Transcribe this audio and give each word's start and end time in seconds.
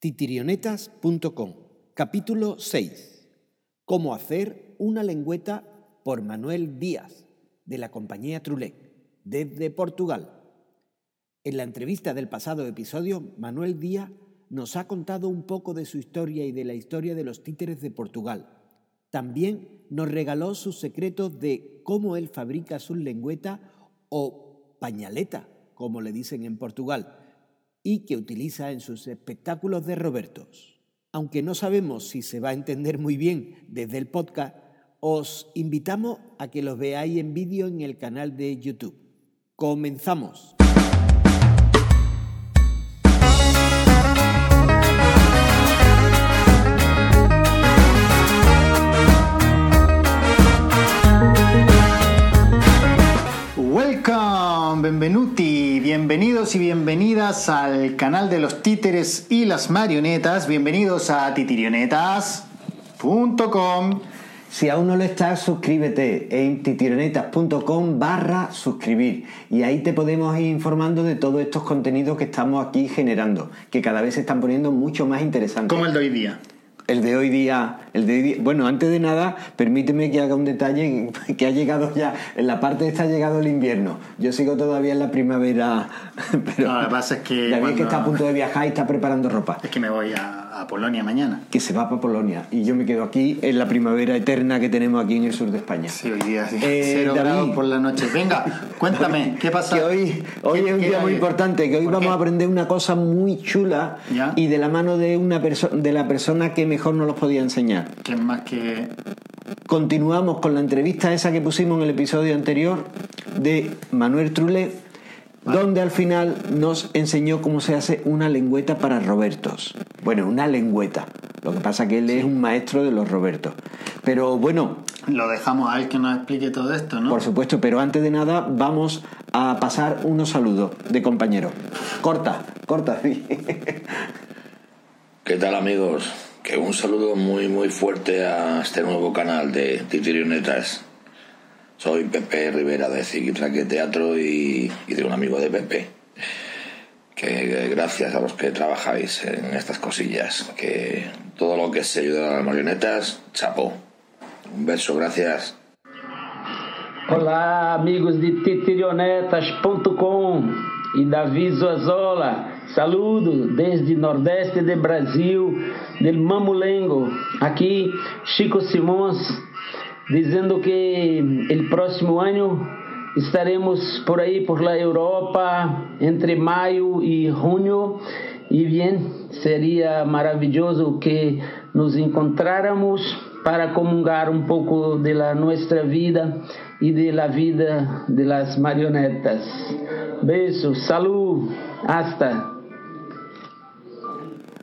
titirionetas.com 0.00 1.52
Capítulo 1.92 2.58
6 2.58 3.28
Cómo 3.84 4.14
hacer 4.14 4.74
una 4.78 5.02
lengüeta 5.02 5.64
por 6.04 6.22
Manuel 6.22 6.78
Díaz, 6.78 7.26
de 7.66 7.76
la 7.76 7.90
compañía 7.90 8.42
Trulec, 8.42 8.74
desde 9.24 9.68
Portugal. 9.68 10.40
En 11.44 11.58
la 11.58 11.64
entrevista 11.64 12.14
del 12.14 12.30
pasado 12.30 12.66
episodio, 12.66 13.34
Manuel 13.36 13.78
Díaz 13.78 14.10
nos 14.48 14.76
ha 14.76 14.86
contado 14.88 15.28
un 15.28 15.42
poco 15.42 15.74
de 15.74 15.84
su 15.84 15.98
historia 15.98 16.46
y 16.46 16.52
de 16.52 16.64
la 16.64 16.72
historia 16.72 17.14
de 17.14 17.24
los 17.24 17.44
títeres 17.44 17.82
de 17.82 17.90
Portugal. 17.90 18.48
También 19.10 19.84
nos 19.90 20.10
regaló 20.10 20.54
sus 20.54 20.78
secretos 20.78 21.40
de 21.40 21.82
cómo 21.84 22.16
él 22.16 22.28
fabrica 22.28 22.78
su 22.78 22.94
lengüeta 22.94 23.60
o 24.08 24.76
pañaleta, 24.80 25.46
como 25.74 26.00
le 26.00 26.12
dicen 26.12 26.44
en 26.44 26.56
Portugal, 26.56 27.19
y 27.82 28.00
que 28.00 28.16
utiliza 28.16 28.72
en 28.72 28.80
sus 28.80 29.06
espectáculos 29.06 29.86
de 29.86 29.94
Robertos. 29.94 30.80
Aunque 31.12 31.42
no 31.42 31.54
sabemos 31.54 32.08
si 32.08 32.22
se 32.22 32.40
va 32.40 32.50
a 32.50 32.54
entender 32.54 32.98
muy 32.98 33.16
bien 33.16 33.66
desde 33.68 33.98
el 33.98 34.08
podcast, 34.08 34.56
os 35.00 35.50
invitamos 35.54 36.18
a 36.38 36.48
que 36.48 36.62
los 36.62 36.78
veáis 36.78 37.18
en 37.18 37.34
vídeo 37.34 37.66
en 37.66 37.80
el 37.80 37.98
canal 37.98 38.36
de 38.36 38.58
YouTube. 38.58 38.96
Comenzamos. 39.56 40.59
Welcome, 53.70 54.82
benvenuti, 54.82 55.78
bienvenidos 55.78 56.56
y 56.56 56.58
bienvenidas 56.58 57.48
al 57.48 57.94
canal 57.94 58.28
de 58.28 58.40
los 58.40 58.62
títeres 58.62 59.28
y 59.30 59.44
las 59.44 59.70
marionetas. 59.70 60.48
Bienvenidos 60.48 61.08
a 61.08 61.32
titirionetas.com. 61.34 64.00
Si 64.50 64.68
aún 64.68 64.88
no 64.88 64.96
lo 64.96 65.04
estás, 65.04 65.42
suscríbete 65.42 66.44
en 66.44 66.64
titirionetas.com 66.64 68.00
barra 68.00 68.50
suscribir 68.50 69.26
y 69.50 69.62
ahí 69.62 69.84
te 69.84 69.92
podemos 69.92 70.36
ir 70.36 70.46
informando 70.46 71.04
de 71.04 71.14
todos 71.14 71.40
estos 71.40 71.62
contenidos 71.62 72.18
que 72.18 72.24
estamos 72.24 72.66
aquí 72.66 72.88
generando, 72.88 73.52
que 73.70 73.80
cada 73.80 74.02
vez 74.02 74.14
se 74.14 74.20
están 74.22 74.40
poniendo 74.40 74.72
mucho 74.72 75.06
más 75.06 75.22
interesantes. 75.22 75.72
Como 75.72 75.86
el 75.86 75.92
de 75.92 75.98
hoy 76.00 76.08
día. 76.08 76.40
El 76.90 77.02
de 77.02 77.16
hoy 77.16 77.28
día, 77.28 77.76
el 77.92 78.06
de 78.08 78.12
hoy 78.14 78.22
día- 78.22 78.36
bueno, 78.40 78.66
antes 78.66 78.90
de 78.90 78.98
nada, 78.98 79.36
permíteme 79.54 80.10
que 80.10 80.20
haga 80.20 80.34
un 80.34 80.44
detalle 80.44 81.10
que 81.38 81.46
ha 81.46 81.50
llegado 81.50 81.94
ya, 81.94 82.14
en 82.34 82.46
la 82.48 82.58
parte 82.58 82.88
esta 82.88 83.04
ha 83.04 83.06
llegado 83.06 83.38
el 83.38 83.46
invierno. 83.46 83.98
Yo 84.18 84.32
sigo 84.32 84.56
todavía 84.56 84.92
en 84.92 84.98
la 84.98 85.10
primavera, 85.12 85.88
pero 86.56 86.68
No, 86.68 86.80
lo 86.82 86.88
que 86.88 86.90
pasa 86.90 87.14
es 87.16 87.20
que 87.22 87.36
ya 87.48 87.56
ves 87.56 87.60
cuando- 87.60 87.76
que 87.76 87.82
está 87.84 87.96
a 87.98 88.04
punto 88.04 88.24
de 88.24 88.32
viajar 88.32 88.64
y 88.64 88.68
está 88.68 88.86
preparando 88.88 89.28
ropa. 89.28 89.58
Es 89.62 89.70
que 89.70 89.78
me 89.78 89.88
voy 89.88 90.12
a, 90.14 90.39
a 90.60 90.66
Polonia 90.66 91.02
mañana. 91.02 91.40
Que 91.50 91.58
se 91.60 91.72
va 91.72 91.88
para 91.88 92.00
Polonia 92.00 92.46
y 92.50 92.64
yo 92.64 92.74
me 92.74 92.84
quedo 92.84 93.02
aquí 93.04 93.38
en 93.42 93.58
la 93.58 93.66
primavera 93.66 94.14
eterna 94.16 94.60
que 94.60 94.68
tenemos 94.68 95.02
aquí 95.04 95.16
en 95.16 95.24
el 95.24 95.32
sur 95.32 95.50
de 95.50 95.58
España. 95.58 95.88
Sí, 95.88 96.10
hoy 96.10 96.20
día 96.20 96.46
sí. 96.48 96.56
Eh, 96.62 96.82
Cero 96.98 97.14
David. 97.14 97.28
grados 97.30 97.50
por 97.50 97.64
la 97.64 97.78
noche. 97.78 98.06
Venga, 98.12 98.44
cuéntame, 98.78 99.36
¿qué 99.40 99.50
pasa? 99.50 99.76
Que 99.76 99.82
hoy, 99.84 100.22
hoy 100.42 100.60
¿Qué- 100.62 100.68
es 100.68 100.74
un 100.74 100.80
día 100.80 101.00
muy 101.00 101.12
importante, 101.14 101.68
que 101.70 101.76
hoy 101.78 101.84
¿Por 101.84 101.94
vamos 101.94 102.06
qué? 102.08 102.12
a 102.12 102.14
aprender 102.14 102.48
una 102.48 102.68
cosa 102.68 102.94
muy 102.94 103.38
chula 103.42 103.96
Ya. 104.14 104.32
y 104.36 104.46
de 104.48 104.58
la 104.58 104.68
mano 104.68 104.98
de 104.98 105.16
una 105.16 105.42
perso- 105.42 105.70
de 105.70 105.92
la 105.92 106.06
persona 106.06 106.52
que 106.54 106.66
mejor 106.66 106.94
nos 106.94 107.06
los 107.06 107.16
podía 107.16 107.40
enseñar. 107.40 107.88
Que 108.02 108.12
es 108.14 108.20
más 108.20 108.42
que... 108.42 108.88
Continuamos 109.66 110.40
con 110.40 110.54
la 110.54 110.60
entrevista 110.60 111.12
esa 111.12 111.32
que 111.32 111.40
pusimos 111.40 111.78
en 111.78 111.84
el 111.84 111.90
episodio 111.90 112.34
anterior 112.34 112.84
de 113.38 113.70
Manuel 113.92 114.32
Trulé, 114.32 114.72
donde 115.44 115.80
al 115.80 115.90
final 115.90 116.36
nos 116.52 116.90
enseñó 116.92 117.40
cómo 117.42 117.60
se 117.60 117.74
hace 117.74 118.02
una 118.04 118.28
lengüeta 118.28 118.78
para 118.78 119.00
Robertos. 119.00 119.74
Bueno, 120.04 120.26
una 120.26 120.46
lengüeta. 120.46 121.06
Lo 121.42 121.52
que 121.52 121.60
pasa 121.60 121.88
que 121.88 121.98
él 121.98 122.10
es 122.10 122.24
un 122.24 122.40
maestro 122.40 122.84
de 122.84 122.90
los 122.90 123.10
Robertos. 123.10 123.54
Pero 124.04 124.36
bueno, 124.36 124.78
Lo 125.06 125.28
dejamos 125.28 125.72
a 125.72 125.78
él 125.80 125.88
que 125.88 125.98
nos 125.98 126.14
explique 126.16 126.50
todo 126.50 126.74
esto, 126.74 127.00
¿no? 127.00 127.08
por 127.10 127.22
supuesto, 127.22 127.60
pero 127.60 127.80
antes 127.80 128.02
de 128.02 128.10
nada 128.10 128.46
vamos 128.50 129.02
a 129.32 129.58
pasar 129.60 130.00
unos 130.04 130.30
saludos 130.30 130.72
de 130.90 131.00
compañeros. 131.02 131.52
Corta, 132.02 132.42
corta, 132.66 133.00
sí. 133.02 133.24
¿Qué 135.24 135.36
tal 135.36 135.54
amigos? 135.54 136.10
Que 136.42 136.56
un 136.58 136.74
saludo 136.74 137.14
muy 137.16 137.48
muy 137.48 137.68
fuerte 137.68 138.26
a 138.26 138.60
este 138.62 138.82
nuevo 138.82 139.12
canal 139.12 139.52
de 139.52 139.84
Titirionetas. 139.88 140.82
Soy 141.80 142.04
Pepe 142.04 142.50
Rivera 142.50 142.90
de 142.90 143.02
Ziquitraque 143.02 143.64
Teatro 143.64 144.18
y, 144.18 144.70
y 144.86 144.94
de 144.94 145.02
un 145.02 145.12
amigo 145.12 145.40
de 145.40 145.48
Pepe. 145.48 145.86
Que 147.16 147.70
gracias 147.70 148.14
a 148.14 148.20
los 148.20 148.34
que 148.34 148.50
trabajáis 148.50 149.24
en 149.24 149.54
estas 149.54 149.78
cosillas, 149.78 150.52
que 150.58 151.06
todo 151.38 151.56
lo 151.56 151.70
que 151.70 151.82
se 151.82 152.00
ayuda 152.00 152.28
a 152.28 152.32
las 152.34 152.44
marionetas, 152.44 153.22
chapó. 153.32 153.72
Un 154.54 154.66
beso, 154.66 154.94
gracias. 154.94 155.56
Olá, 157.08 157.72
amigos 157.72 158.20
de 158.20 158.30
titirionetas.com 158.44 160.54
e 160.96 161.06
Davi 161.06 161.50
Zozola. 161.56 162.58
Saludo 162.74 163.46
desde 163.56 163.94
Nordeste 163.94 164.60
do 164.60 164.76
Brasil, 164.76 165.72
del 165.98 166.18
Mamulengo. 166.18 167.08
Aqui, 167.40 167.90
Chico 168.36 168.60
Simões, 168.60 169.16
dizendo 170.10 170.60
que 170.60 171.18
el 171.18 171.68
próximo 171.68 172.20
ano 172.20 172.68
estaremos 173.16 174.02
por 174.06 174.20
aí, 174.20 174.42
por 174.42 174.60
la 174.60 174.78
Europa, 174.78 175.96
entre 176.00 176.36
maio 176.36 177.02
e 177.02 177.30
junho. 177.30 178.00
E 178.50 178.64
bem, 178.64 178.98
seria 179.42 180.04
maravilhoso 180.04 180.98
que 180.98 181.40
nos 181.72 181.96
encontráramos 181.96 183.00
para 183.44 183.68
comungar 183.68 184.28
um 184.28 184.42
pouco 184.42 184.98
de 184.98 185.14
la 185.14 185.34
nuestra 185.34 185.84
vida 185.84 186.42
e 186.80 186.92
de 186.92 187.12
la 187.12 187.28
vida 187.28 188.04
de 188.08 188.24
las 188.24 188.58
marionetas. 188.58 189.40
Besos, 190.22 190.86
salud, 190.86 191.48
hasta. 191.86 192.59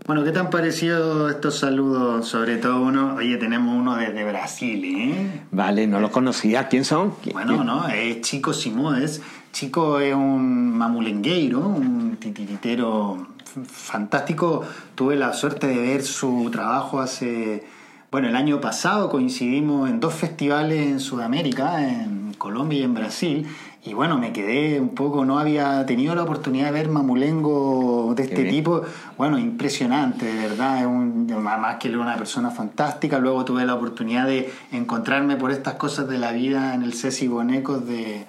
Bueno, 0.08 0.24
¿qué 0.24 0.32
te 0.32 0.40
han 0.40 0.50
parecido 0.50 1.30
estos 1.30 1.60
saludos? 1.60 2.26
Sobre 2.30 2.56
todo 2.58 2.82
uno, 2.82 3.16
oye, 3.16 3.36
tenemos 3.36 3.76
uno 3.76 3.98
desde 3.98 4.24
Brasil, 4.24 4.82
¿eh? 4.86 5.42
Vale, 5.52 5.86
no 5.86 6.00
los 6.00 6.12
conocía. 6.12 6.70
¿Quién 6.70 6.86
son? 6.86 7.12
¿Qui- 7.22 7.34
Bueno, 7.34 7.62
no, 7.66 7.90
es 7.90 8.22
Chico 8.22 8.54
Simões. 8.54 9.22
Chico 9.52 10.00
es 10.00 10.16
un 10.16 10.78
mamulengueiro, 10.78 11.60
un 11.60 12.16
titiritero 12.22 13.28
fantástico. 13.66 14.64
Tuve 14.96 15.18
la 15.18 15.34
suerte 15.34 15.68
de 15.68 15.76
ver 15.82 16.04
su 16.04 16.50
trabajo 16.54 17.02
hace, 17.02 17.66
bueno, 18.10 18.30
el 18.30 18.36
año 18.38 18.62
pasado 18.62 19.10
coincidimos 19.10 19.90
en 19.90 20.00
dos 20.00 20.14
festivales 20.14 20.88
en 20.88 21.02
Sudamérica, 21.02 21.86
en 21.86 22.34
Colombia 22.38 22.80
y 22.80 22.84
en 22.84 22.94
Brasil. 22.94 23.48
Y 23.88 23.94
bueno, 23.94 24.18
me 24.18 24.34
quedé 24.34 24.82
un 24.82 24.90
poco, 24.90 25.24
no 25.24 25.40
había 25.40 25.86
tenido 25.86 26.14
la 26.14 26.24
oportunidad 26.24 26.66
de 26.66 26.72
ver 26.74 26.90
mamulengo 26.90 28.14
de 28.16 28.24
este 28.24 28.44
tipo. 28.44 28.82
Bueno, 29.18 29.40
impresionante, 29.40 30.26
de 30.26 30.50
verdad. 30.50 30.80
Es 30.80 30.86
un, 30.86 31.28
más 31.42 31.78
que 31.78 31.96
una 31.96 32.18
persona 32.18 32.52
fantástica. 32.52 33.18
Luego 33.20 33.46
tuve 33.46 33.66
la 33.66 33.76
oportunidad 33.76 34.28
de 34.28 34.52
encontrarme 34.74 35.38
por 35.38 35.52
estas 35.52 35.76
cosas 35.76 36.10
de 36.10 36.18
la 36.18 36.34
vida 36.34 36.74
en 36.74 36.84
el 36.84 36.94
Ceci 36.94 37.30
Bonecos 37.30 37.88
de, 37.88 38.26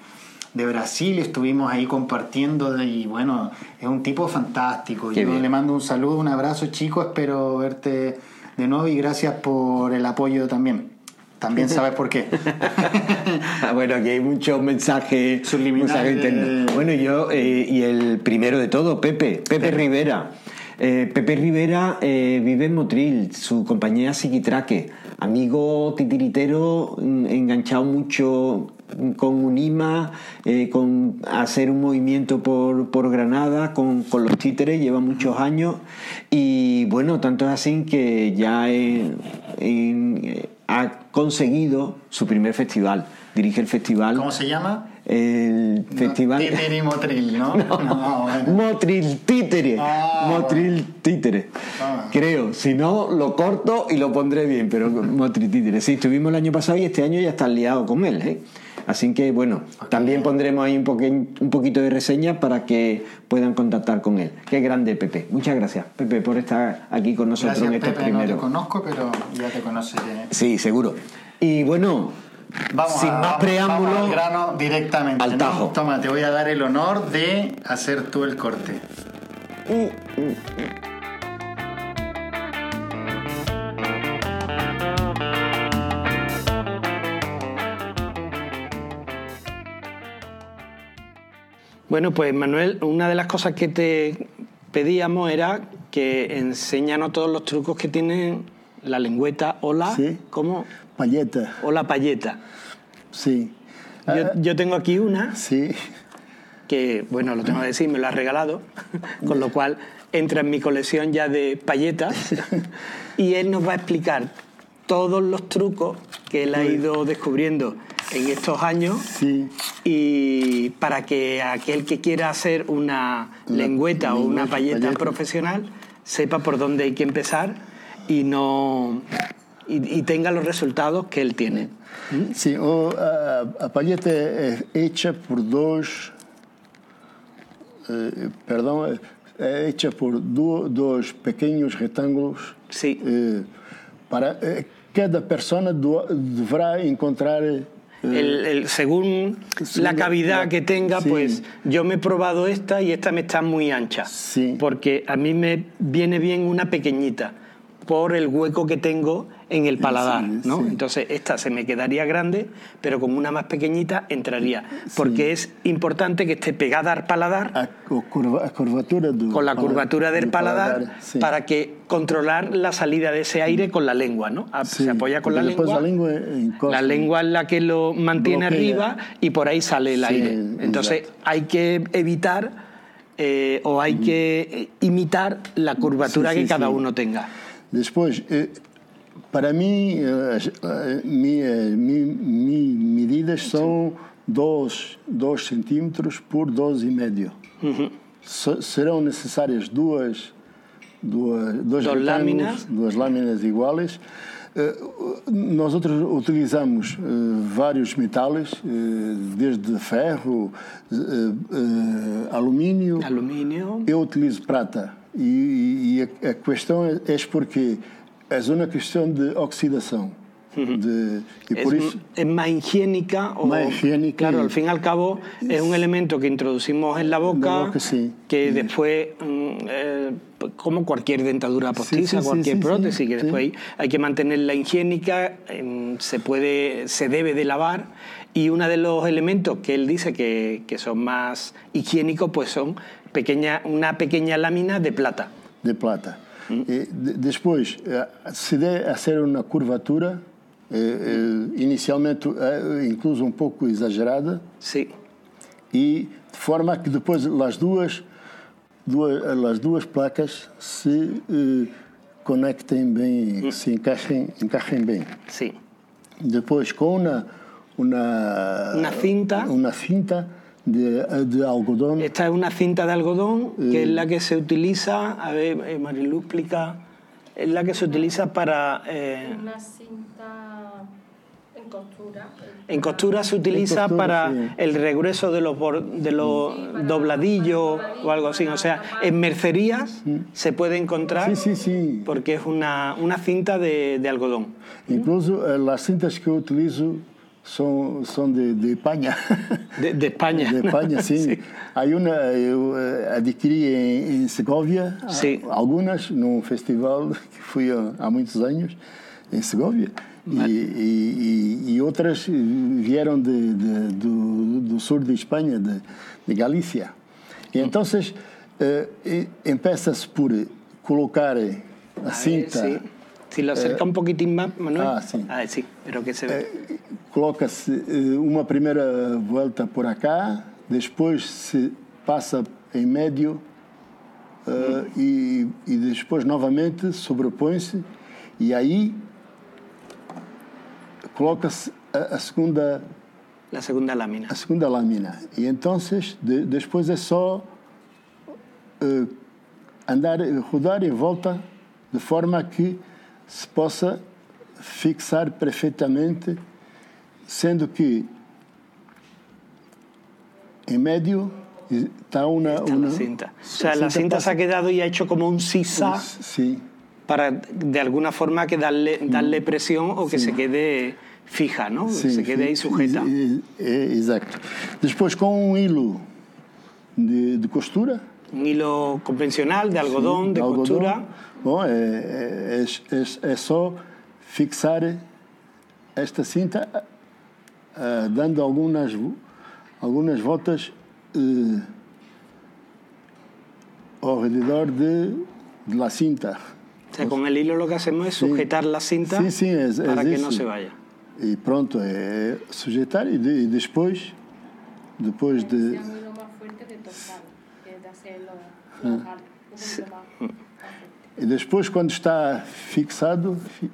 de 0.55 0.67
Brasil. 0.67 1.19
Estuvimos 1.19 1.73
ahí 1.73 1.87
compartiendo 1.87 2.81
y 2.81 3.07
bueno, 3.07 3.51
es 3.81 3.89
un 3.89 4.05
tipo 4.05 4.29
fantástico. 4.29 5.09
Qué 5.09 5.23
Yo 5.23 5.31
bien. 5.31 5.43
le 5.43 5.49
mando 5.49 5.73
un 5.73 5.81
saludo, 5.81 6.19
un 6.19 6.29
abrazo, 6.29 6.67
chico. 6.67 7.03
Espero 7.03 7.57
verte 7.59 8.17
de 8.57 8.69
nuevo 8.69 8.87
y 8.87 8.97
gracias 8.97 9.35
por 9.35 9.93
el 9.93 10.07
apoyo 10.07 10.47
también. 10.47 10.98
También 11.39 11.69
sabes 11.69 11.95
por 11.95 12.09
qué. 12.09 12.27
Ah, 13.63 13.73
bueno, 13.73 13.95
aquí 13.95 14.09
hay 14.09 14.21
muchos 14.21 14.63
mensajes 14.63 15.53
internos. 15.53 16.75
Bueno, 16.75 16.93
yo 16.93 17.31
eh, 17.31 17.67
y 17.69 17.83
el 17.83 18.21
primero 18.21 18.59
de 18.59 18.69
todo, 18.69 19.01
Pepe, 19.01 19.43
Pepe 19.49 19.71
Rivera. 19.71 20.31
Eh, 20.81 21.11
Pepe 21.13 21.35
Rivera 21.35 21.99
eh, 22.01 22.41
vive 22.45 22.67
en 22.67 22.75
Motril, 22.77 23.35
su 23.35 23.65
compañía 23.65 24.15
Psiquitraque, 24.15 24.91
amigo 25.19 25.93
titiritero, 25.97 26.95
mm, 27.01 27.27
enganchado 27.27 27.85
mucho 27.85 28.69
con 29.17 29.45
Unima, 29.45 30.13
eh, 30.45 30.69
con 30.71 31.21
hacer 31.31 31.71
un 31.71 31.81
movimiento 31.81 32.43
por, 32.43 32.91
por 32.91 33.11
Granada, 33.11 33.75
con, 33.75 34.03
con 34.05 34.25
los 34.25 34.39
títeres, 34.39 34.81
lleva 34.81 35.01
muchos 35.01 35.39
años 35.41 35.77
y 36.31 36.68
bueno, 36.89 37.21
tanto 37.21 37.47
es 37.47 37.53
así 37.53 37.85
que 37.85 38.35
ya 38.35 38.69
eh, 38.69 39.15
ha 40.67 40.91
conseguido 41.11 41.97
su 42.11 42.27
primer 42.27 42.55
festival, 42.55 43.07
dirige 43.35 43.61
el 43.61 43.67
festival. 43.67 44.17
¿Cómo 44.17 44.31
se 44.31 44.49
llama? 44.49 44.89
El 45.07 45.87
festival. 45.97 46.39
Títere 46.39 46.77
y 46.77 46.83
Motril, 46.83 47.39
¿no? 47.39 47.55
No, 47.57 48.23
bueno. 48.25 48.53
Motril 48.53 49.21
Títere. 49.25 49.77
Ah, 49.81 50.27
Motril 50.29 50.85
Títere. 51.01 51.49
Ah. 51.81 52.09
Creo. 52.13 52.53
Si 52.53 52.75
no, 52.75 53.11
lo 53.11 53.35
corto 53.35 53.87
y 53.89 53.97
lo 53.97 54.13
pondré 54.13 54.45
bien, 54.45 54.69
pero 54.69 54.91
Motril 54.91 55.51
Títere. 55.51 55.81
Sí, 55.81 55.95
estuvimos 55.95 56.29
el 56.31 56.37
año 56.37 56.53
pasado 56.53 56.77
y 56.77 56.85
este 56.85 57.03
año 57.03 57.19
ya 57.21 57.31
estás 57.31 57.49
liado 57.49 57.87
con 57.87 58.05
él, 58.05 58.21
¿eh? 58.21 58.41
Así 58.89 59.15
que 59.15 59.31
bueno, 59.31 59.61
también 59.91 60.23
pondremos 60.25 60.65
ahí 60.65 60.77
un, 60.77 60.85
poqui- 60.85 61.29
un 61.41 61.51
poquito 61.51 61.81
de 61.81 61.91
reseña 61.91 62.41
para 62.41 62.65
que 62.67 63.07
puedan 63.29 63.55
contactar 63.55 64.01
con 64.01 64.19
él. 64.19 64.33
Qué 64.49 64.61
grande 64.61 64.97
Pepe. 64.97 65.29
Muchas 65.31 65.55
gracias 65.55 65.85
Pepe 65.95 66.21
por 66.23 66.39
estar 66.39 66.89
aquí 66.91 67.15
con 67.15 67.29
nosotros 67.29 67.59
Gracias, 67.61 67.69
en 67.69 67.75
estos 67.75 67.91
Pepe. 67.93 68.01
No 68.11 68.19
te 68.19 68.25
primeros. 68.25 68.41
conozco, 68.41 68.83
pero 68.83 69.13
ya 69.35 69.49
te 69.51 69.61
conoceré. 69.61 70.27
Sí, 70.31 70.59
seguro. 70.59 70.95
Y 71.39 71.63
bueno, 71.65 72.11
Vamos 72.73 72.99
sin 72.99 73.11
a- 73.11 73.13
más 73.13 73.21
vamos- 73.23 73.41
preámbulo, 73.41 73.91
vamos 73.93 74.05
al 74.07 74.11
grano 74.11 74.55
directamente. 74.59 75.23
al 75.23 75.33
¿no? 75.33 75.37
tajo. 75.39 75.67
Toma, 75.75 76.01
te 76.01 76.09
voy 76.09 76.23
a 76.23 76.31
dar 76.31 76.49
el 76.49 76.63
honor 76.63 77.11
de 77.11 77.55
hacer 77.67 78.05
tú 78.11 78.25
el 78.25 78.37
corte. 78.37 78.81
Bueno, 91.89 92.13
pues 92.13 92.35
Manuel, 92.35 92.79
una 92.83 93.09
de 93.09 93.15
las 93.15 93.27
cosas 93.27 93.55
que 93.55 93.69
te 93.69 94.29
pedíamos 94.73 95.31
era 95.31 95.63
que 95.91 96.39
enséñanos 96.39 97.13
todos 97.13 97.31
los 97.31 97.45
trucos 97.45 97.77
que 97.77 97.89
tienen 97.89 98.43
la 98.83 98.99
lengüeta 98.99 99.57
o 99.63 99.73
la, 99.73 99.95
Sí. 99.95 100.19
¿cómo? 100.31 100.65
Palheta, 100.97 101.57
O 101.63 101.71
la 101.73 101.85
payeta. 101.85 102.39
sim. 103.11 103.51
Yo, 104.07 104.15
Ah, 104.27 104.33
yo 104.37 104.57
tengo 104.57 104.75
aquí 104.75 104.99
una 104.99 105.35
sim. 105.35 105.71
que, 106.67 107.07
bueno, 107.11 107.35
lo 107.35 107.45
tengo 107.45 107.61
que 107.61 107.67
decir, 107.67 107.89
me 107.89 107.99
lo 107.99 108.07
ha 108.07 108.11
regalado, 108.11 108.63
con 109.27 109.39
lo 109.41 109.51
cual 109.51 109.79
entra 110.13 110.41
en 110.41 110.51
mi 110.51 110.61
colección 110.61 111.13
ya 111.13 111.29
de 111.29 111.57
payetas 111.63 112.35
y 113.19 113.35
él 113.35 113.51
nos 113.51 113.67
va 113.67 113.73
a 113.73 113.77
explicar 113.77 114.31
todos 114.87 115.23
los 115.23 115.49
trucos 115.49 115.97
que 116.31 116.45
él 116.45 116.55
ha 116.55 116.65
ido 116.65 117.05
descubriendo 117.05 117.77
en 118.13 118.29
estos 118.29 118.63
años 118.63 119.01
Sí. 119.03 119.49
y 119.85 120.71
para 120.79 121.05
que 121.05 121.43
aquel 121.43 121.85
que 121.85 122.01
quiera 122.01 122.31
hacer 122.31 122.65
una 122.69 123.31
Una 123.47 123.57
lengüeta 123.57 124.15
o 124.15 124.21
una 124.21 124.47
payeta 124.47 124.81
payeta. 124.81 124.99
profesional 124.99 125.69
sepa 126.05 126.39
por 126.41 126.59
dónde 126.59 126.85
hay 126.85 126.93
que 126.93 127.03
empezar 127.03 127.55
y 128.09 128.25
no 128.25 129.03
y, 129.67 129.99
y 129.99 130.03
tenga 130.03 130.31
los 130.31 130.45
resultados 130.45 131.09
que 131.09 131.21
él 131.21 131.35
tiene. 131.35 131.69
Sim, 132.35 132.57
o, 132.59 132.89
a, 132.97 133.41
a 133.67 133.71
é 134.07 134.65
hecha 134.73 135.13
por 135.13 135.43
dois. 135.47 136.11
eh, 137.91 138.31
perdão, 138.47 138.87
é 139.39 139.69
hecha 139.69 139.91
por 139.93 140.19
do- 140.19 140.69
dois 140.71 141.13
pequenos 141.13 141.75
retângulos. 141.75 142.55
Sí. 142.71 142.99
eh, 143.05 143.43
para 144.09 144.39
eh, 144.41 144.65
cada 144.95 145.21
persona 145.21 145.73
do- 145.73 146.07
deverá 146.09 146.83
encontrar. 146.83 147.43
Eh, 148.03 148.19
El- 148.21 148.47
el- 148.47 148.69
según 148.69 149.39
Sí, 149.65 149.81
la 149.81 149.93
la- 149.93 149.99
cavidad 149.99 150.45
la- 150.45 150.49
que 150.49 150.61
tenga, 150.61 151.01
sí. 151.01 151.09
pues 151.09 151.43
yo 151.65 151.85
me 151.85 151.95
he 151.95 151.99
probado 151.99 152.47
esta 152.47 152.81
y 152.83 152.93
esta 152.93 153.11
me 153.13 153.21
está 153.23 153.43
muy 153.43 153.71
ancha. 153.71 154.05
Sí. 154.05 154.57
Porque 154.59 155.05
a 155.07 155.17
mí 155.17 155.35
me 155.35 155.65
viene 155.79 156.19
bien 156.19 156.43
una 156.43 156.71
pequeñita 156.71 157.33
por 157.89 158.15
el 158.15 158.27
hueco 158.27 158.67
que 158.67 158.77
tengo 158.77 159.29
en 159.49 159.65
el 159.65 159.79
paladar, 159.79 160.23
Sí, 160.23 160.41
¿no? 160.45 160.59
sí. 160.59 160.65
Entonces 160.69 161.07
esta 161.09 161.39
se 161.39 161.49
me 161.49 161.65
quedaría 161.65 162.05
grande, 162.05 162.47
pero 162.83 163.01
con 163.01 163.17
una 163.17 163.31
más 163.33 163.45
pequeñita 163.45 164.05
entraría. 164.11 164.63
Porque 164.95 165.33
es 165.33 165.55
importante 165.65 166.27
que 166.27 166.35
esté 166.35 166.53
pegada 166.53 166.93
al 166.93 167.07
paladar 167.07 167.51
a, 167.55 167.71
o 167.89 168.03
curva- 168.03 168.45
a 168.45 168.51
curvatura 168.51 169.11
do 169.11 169.33
con 169.33 169.47
la 169.47 169.57
curvatura 169.57 170.11
del 170.11 170.29
paladar 170.29 170.97
para 171.19 171.47
que 171.47 171.77
controlar 171.87 172.55
la 172.55 172.73
salida 172.73 173.11
de 173.11 173.23
ese 173.23 173.41
aire 173.41 173.71
con 173.71 173.87
la 173.87 173.95
lengua, 173.95 174.29
¿no? 174.29 174.49
A- 174.53 174.67
Sí, 174.67 174.85
Se 174.85 174.91
apoya 174.91 175.23
con 175.23 175.35
la 175.35 175.43
lengua. 175.43 175.65
la 175.67 175.81
lengua 175.81 176.13
encosta. 176.13 176.77
La 176.77 176.83
lengua 176.87 177.21
es 177.23 177.27
la 177.29 177.47
que 177.47 177.63
lo 177.63 177.95
mantiene 177.95 178.51
Bloquea. 178.51 178.59
arriba 178.59 178.97
y 179.23 179.31
por 179.31 179.49
ahí 179.49 179.63
sale 179.63 179.95
el 179.95 180.05
aire. 180.05 180.33
Entonces 180.61 180.99
exacto. 181.09 181.21
hay 181.25 181.41
que 181.43 181.85
evitar 181.95 182.69
eh, 183.17 183.63
o 183.65 183.81
hay 183.81 183.95
que 183.97 184.69
imitar 184.83 185.39
la 185.57 185.75
curvatura 185.77 186.35
que 186.35 186.45
cada 186.47 186.69
uno 186.69 186.93
tenga. 186.93 187.27
Después, 187.71 188.23
eh, 188.31 188.51
para 189.31 189.53
mí, 189.53 189.99
eh, 189.99 190.37
as- 190.37 190.47
eh, 190.49 191.01
mi, 191.05 191.41
eh, 191.41 191.71
mi, 191.77 192.01
mi 192.05 192.69
medidas 193.01 193.49
são 193.49 193.93
2 194.27 195.47
centímetros 195.47 196.21
por 196.21 196.51
2,5. 196.51 197.31
Se- 198.23 198.61
Serão 198.63 199.01
necessárias 199.01 199.69
duas, 199.69 200.33
duas, 201.03 201.55
dois 201.65 201.85
Dos 201.85 201.95
retângulos, 201.95 202.07
lâminas. 202.07 202.65
duas 202.65 202.95
lâminas 202.95 203.43
iguais. 203.45 204.01
Eh, 204.57 204.75
Nós 205.31 205.75
outros 205.75 206.03
utilizamos 206.03 206.97
eh, 206.99 207.05
vários 207.55 207.95
metais, 207.95 208.53
eh, 208.65 209.15
desde 209.37 209.79
ferro, 209.79 210.51
eh, 210.91 210.97
eh, 210.97 212.29
alumínio, 212.35 212.99
Alumínio. 213.05 213.83
eu 213.87 214.01
utilizo 214.01 214.43
prata 214.43 214.95
e, 215.17 215.99
e 216.01 216.27
a, 216.27 216.31
a 216.31 216.35
questão 216.35 216.85
é, 216.85 216.93
é 216.95 217.17
porque 217.31 217.79
é 218.31 218.41
uma 218.53 218.67
questão 218.67 219.11
de 219.11 219.37
oxidação. 219.37 220.11
De, 220.57 221.21
e 221.51 221.55
Es, 221.59 221.63
por 221.63 221.75
isso, 221.77 222.01
es 222.17 222.27
más 222.27 222.49
higiénica. 222.49 223.33
O, 223.37 223.47
Más 223.47 223.69
higiénica 223.69 224.17
Claro, 224.17 224.39
y- 224.39 224.41
al 224.41 224.51
fin 224.51 224.65
y 224.65 224.69
al 224.69 224.81
cabo 224.81 225.21
es 225.49 225.61
un 225.61 225.73
elemento 225.73 226.19
que 226.19 226.27
introducimos 226.27 226.99
en 227.01 227.11
la 227.11 227.19
boca, 227.19 227.67
boca, 227.67 227.79
sí. 227.79 228.13
que 228.27 228.51
después, 228.51 229.09
mm, 229.21 229.57
eh, 229.69 230.11
como 230.57 230.85
cualquier 230.85 231.23
dentadura 231.23 231.73
postiza, 231.73 232.23
sí, 232.23 232.27
cualquier 232.27 232.59
prótesis, 232.59 233.07
que 233.09 233.17
después 233.19 233.53
hay 233.77 233.89
que 233.89 233.99
mantenerla 234.01 234.55
higiénica, 234.55 235.37
em, 235.49 235.97
se, 236.01 236.19
puede, 236.19 236.89
se 236.89 237.09
debe 237.09 237.35
de 237.35 237.45
lavar. 237.45 237.87
Y 238.35 238.51
uno 238.51 238.69
de 238.69 238.77
los 238.77 239.07
elementos 239.07 239.59
que 239.63 239.75
él 239.75 239.87
dice 239.87 240.13
que, 240.13 240.63
que 240.67 240.79
son 240.79 240.99
más 240.99 241.55
higiénicos, 241.73 242.31
pues 242.33 242.51
son 242.51 242.77
pequeña, 243.13 243.61
una 243.65 243.97
pequeña 243.99 244.37
lámina 244.37 244.79
de 244.81 244.93
plata. 244.93 245.29
de 245.63 245.75
plata. 245.75 246.19
E 246.51 246.87
de, 246.91 247.13
depois, 247.15 247.77
eh, 247.85 248.07
se 248.33 248.57
der 248.57 248.89
a 248.89 248.97
ser 248.97 249.21
uma 249.21 249.43
curvatura, 249.43 250.21
eh, 250.71 250.77
eh, 250.77 251.63
inicialmente 251.63 252.29
eh, 252.29 252.87
incluso 252.87 253.25
um 253.25 253.31
pouco 253.33 253.67
exagerada, 253.69 254.41
Sí. 254.59 254.89
e 255.75 256.09
de 256.33 256.39
forma 256.39 256.77
que 256.79 256.89
depois 256.89 257.27
as 257.27 257.57
duas, 257.59 258.03
duas, 258.87 259.23
as 259.45 259.59
duas 259.59 259.85
placas 259.85 260.49
se 260.59 261.23
eh, 261.29 261.69
conectem 262.25 262.87
bem, 262.95 263.51
se 263.51 263.73
encaixem, 263.75 264.29
encaixem 264.43 264.85
bem. 264.85 265.05
Sí. 265.29 265.53
Depois, 266.21 266.73
com 266.73 266.97
uma, 266.97 267.27
uma, 267.77 268.75
Una 268.77 268.93
cinta. 268.93 269.45
uma 269.47 269.73
cinta 269.73 270.29
de, 270.73 271.25
de 271.25 271.45
algodão, 271.45 272.01
Esta 272.01 272.25
es 272.27 272.31
una 272.31 272.51
cinta 272.51 272.87
de 272.87 272.93
algodón 272.93 273.53
que 273.57 273.81
Eh. 273.81 273.83
es 273.85 273.89
la 273.89 274.07
que 274.07 274.21
se 274.21 274.37
utiliza, 274.37 275.13
a 275.13 275.33
ver, 275.33 275.59
eh, 275.67 275.79
Marilu 275.79 276.19
explica, 276.19 276.77
es 277.35 277.49
la 277.49 277.65
que 277.65 277.75
se 277.75 277.85
utiliza 277.85 278.33
para... 278.33 278.83
eh, 278.89 279.37
Una 279.41 279.59
cinta 279.59 280.85
en 281.57 281.71
costura. 281.71 282.29
en 282.69 282.81
costura 282.81 283.23
se 283.25 283.37
utiliza 283.37 283.83
costura, 283.83 283.97
para 283.97 284.31
sí. 284.33 284.49
el 284.59 284.75
regreso 284.75 285.31
de 285.33 285.41
los, 285.41 285.59
bor- 285.59 285.85
de 285.85 286.13
los 286.13 286.55
dobladillos 286.87 287.81
o 288.05 288.11
algo 288.11 288.29
así. 288.29 288.47
O 288.47 288.57
sea, 288.57 288.83
en 289.03 289.19
mercerías 289.21 290.03
se 290.33 290.53
puede 290.53 290.77
encontrar 290.77 291.33
porque 292.05 292.35
es 292.35 292.47
una, 292.47 292.95
una 293.01 293.19
cinta 293.19 293.59
de, 293.59 293.99
de 294.01 294.09
algodón. 294.09 294.47
Incluso 294.89 295.45
eh, 295.47 295.71
as 295.71 295.83
cintas 295.85 296.19
que 296.21 296.31
utilizo 296.31 296.97
são, 297.49 298.05
são 298.05 298.31
de, 298.31 298.55
de 298.55 298.73
Espanha. 298.73 299.17
De, 299.79 299.93
de 299.93 300.07
España. 300.07 300.49
De 300.49 300.67
Espanha, 300.67 301.03
sim. 301.03 301.17
Sí. 301.19 301.39
Há 301.75 301.85
uma 301.85 302.11
eu 302.11 302.77
eh, 302.77 303.17
adquiri 303.17 303.65
em, 303.75 304.23
em 304.25 304.29
Segovia, 304.29 304.97
Sim. 305.09 305.41
algumas 305.49 306.11
num 306.11 306.43
festival 306.43 307.11
que 307.11 307.41
fui 307.41 307.69
há, 307.99 308.11
muitos 308.11 308.37
anos 308.37 308.77
em 309.33 309.41
Segovia. 309.41 309.91
E, 310.27 310.37
e, 310.37 311.65
e, 311.69 311.73
e 311.75 311.83
outras 311.83 312.27
vieram 312.27 313.19
de, 313.19 313.55
de, 313.55 313.95
do, 313.95 314.61
do 314.61 314.81
sul 314.81 314.99
de 314.99 315.15
Espanha, 315.15 315.59
de, 315.59 315.81
de 316.27 316.35
Galícia. 316.35 316.91
E 317.55 317.61
então, 317.61 317.83
eh, 318.61 318.89
e- 319.07 319.29
empieza-se 319.47 320.07
por 320.07 320.31
colocar 320.83 321.37
a 321.37 321.41
A 321.41 322.11
ver, 322.11 322.15
cinta. 322.15 322.83
Si 323.31 323.43
lo 323.43 323.53
acerca 323.53 323.85
un 323.85 323.93
poquitín 323.93 324.35
más, 324.35 324.57
Manuel. 324.59 324.87
ah, 324.87 325.03
sí. 325.03 325.25
A 325.29 325.47
sí, 325.47 325.65
pero 325.85 326.03
que 326.03 326.15
se 326.15 326.27
ve. 326.27 326.41
Eh, 326.41 326.79
Coloca-se 327.13 327.73
eh, 327.89 328.17
uma 328.19 328.45
primeira 328.45 329.17
volta 329.17 329.67
por 329.67 329.87
acá, 329.87 330.45
depois 330.69 331.25
se 331.25 331.73
passa 332.07 332.45
em 332.75 332.87
médio 332.87 333.41
eh, 334.47 334.85
e, 334.97 335.47
e 335.67 335.77
depois 335.77 336.25
novamente 336.25 336.93
sobrepõe-se 336.93 337.85
e 338.41 338.55
aí 338.55 338.95
coloca-se 341.15 341.73
a, 341.93 342.17
a 342.17 342.19
segunda 342.19 342.83
La 343.51 343.63
segunda 343.63 343.95
lámina. 343.95 344.29
a 344.31 344.35
segunda 344.35 344.69
lâmina 344.69 345.19
e 345.37 345.47
então 345.47 345.79
de, 346.23 346.45
depois 346.45 346.89
é 346.89 346.97
só 346.97 347.45
eh, 348.81 349.07
andar 349.87 350.19
rodar 350.51 350.85
em 350.85 350.91
volta 350.91 351.43
de 351.93 351.99
forma 351.99 352.43
que 352.45 352.79
se 353.29 353.47
possa 353.47 354.01
fixar 354.61 355.39
perfeitamente 355.39 356.37
sendo 357.27 357.73
que 357.73 358.05
en 360.67 360.83
medio 360.83 361.31
está 361.71 362.27
una... 362.27 362.55
Está 362.55 362.75
una 362.75 362.89
la 362.89 362.95
cinta. 362.95 363.33
O 363.41 363.45
sea, 363.45 363.75
la 363.75 363.91
cinta 363.91 364.21
se 364.21 364.31
ha 364.31 364.37
quedado 364.37 364.71
y 364.71 364.81
ha 364.81 364.87
hecho 364.87 365.07
como 365.07 365.29
un 365.29 365.41
zigzag 365.41 366.01
Sí, 366.01 366.59
para 367.07 367.31
de 367.31 367.81
alguna 367.81 368.13
forma 368.13 368.47
que 368.47 368.57
darle, 368.59 368.99
darle 369.03 369.41
presión 369.43 369.93
o 369.97 370.07
que 370.09 370.19
se 370.19 370.33
quede 370.33 370.97
fija, 371.27 371.69
¿no? 371.71 371.89
sim, 371.91 372.11
se 372.11 372.23
quede 372.23 372.45
ahí 372.49 372.57
sujeta. 372.57 373.03
e- 373.07 373.41
e- 373.59 373.93
Exato. 373.93 374.39
Depois 374.81 375.15
com 375.15 375.51
um 375.53 375.57
hilo 375.57 376.01
de, 376.97 377.37
de 377.39 377.49
costura. 377.49 378.01
Un 378.33 378.47
hilo 378.47 379.01
convencional 379.05 379.71
de 379.71 379.79
algodón, 379.79 380.33
de, 380.35 380.41
algodão. 380.41 380.57
costura. 380.65 381.05
Bom, 381.49 381.65
é, 381.65 381.71
é, 381.71 382.65
é, 382.93 383.33
é 383.33 383.37
só 383.37 383.75
fixar 384.21 384.83
esta 385.97 386.23
cinta 386.23 386.69
ah, 387.75 388.07
dando 388.11 388.43
algumas, 388.43 388.93
algumas 389.81 390.21
voltas 390.21 390.71
eh, 391.17 391.63
ao 394.03 394.21
redor 394.21 394.67
de, 394.71 395.25
de 395.67 395.75
la 395.75 395.89
cinta. 395.89 396.37
O 396.93 396.95
sea, 396.95 397.09
con 397.09 397.27
el 397.27 397.39
hilo 397.39 397.57
lo 397.57 397.67
que 397.67 397.77
hacemos 397.77 398.07
es 398.09 398.15
Sí. 398.17 398.29
sujetar 398.29 398.65
la 398.67 398.81
cinta 398.81 399.17
Sí, 399.23 399.31
sí, 399.31 399.49
es- 399.49 399.81
para 399.81 400.03
es 400.03 400.09
que 400.09 400.19
no 400.19 400.29
isso. 400.29 400.33
se 400.33 400.45
vaya. 400.45 400.71
E 401.19 401.35
pronto, 401.39 401.81
é 401.81 402.37
sujeitar 402.51 403.07
e, 403.09 403.17
de, 403.17 403.45
e 403.45 403.47
depois, 403.47 404.13
depois 404.99 405.45
de... 405.45 405.81
un 410.21 410.48
E 411.21 411.27
depois, 411.27 411.69
quando 411.69 411.91
está 411.91 412.43
fixado, 412.47 413.37
fi- 413.59 413.71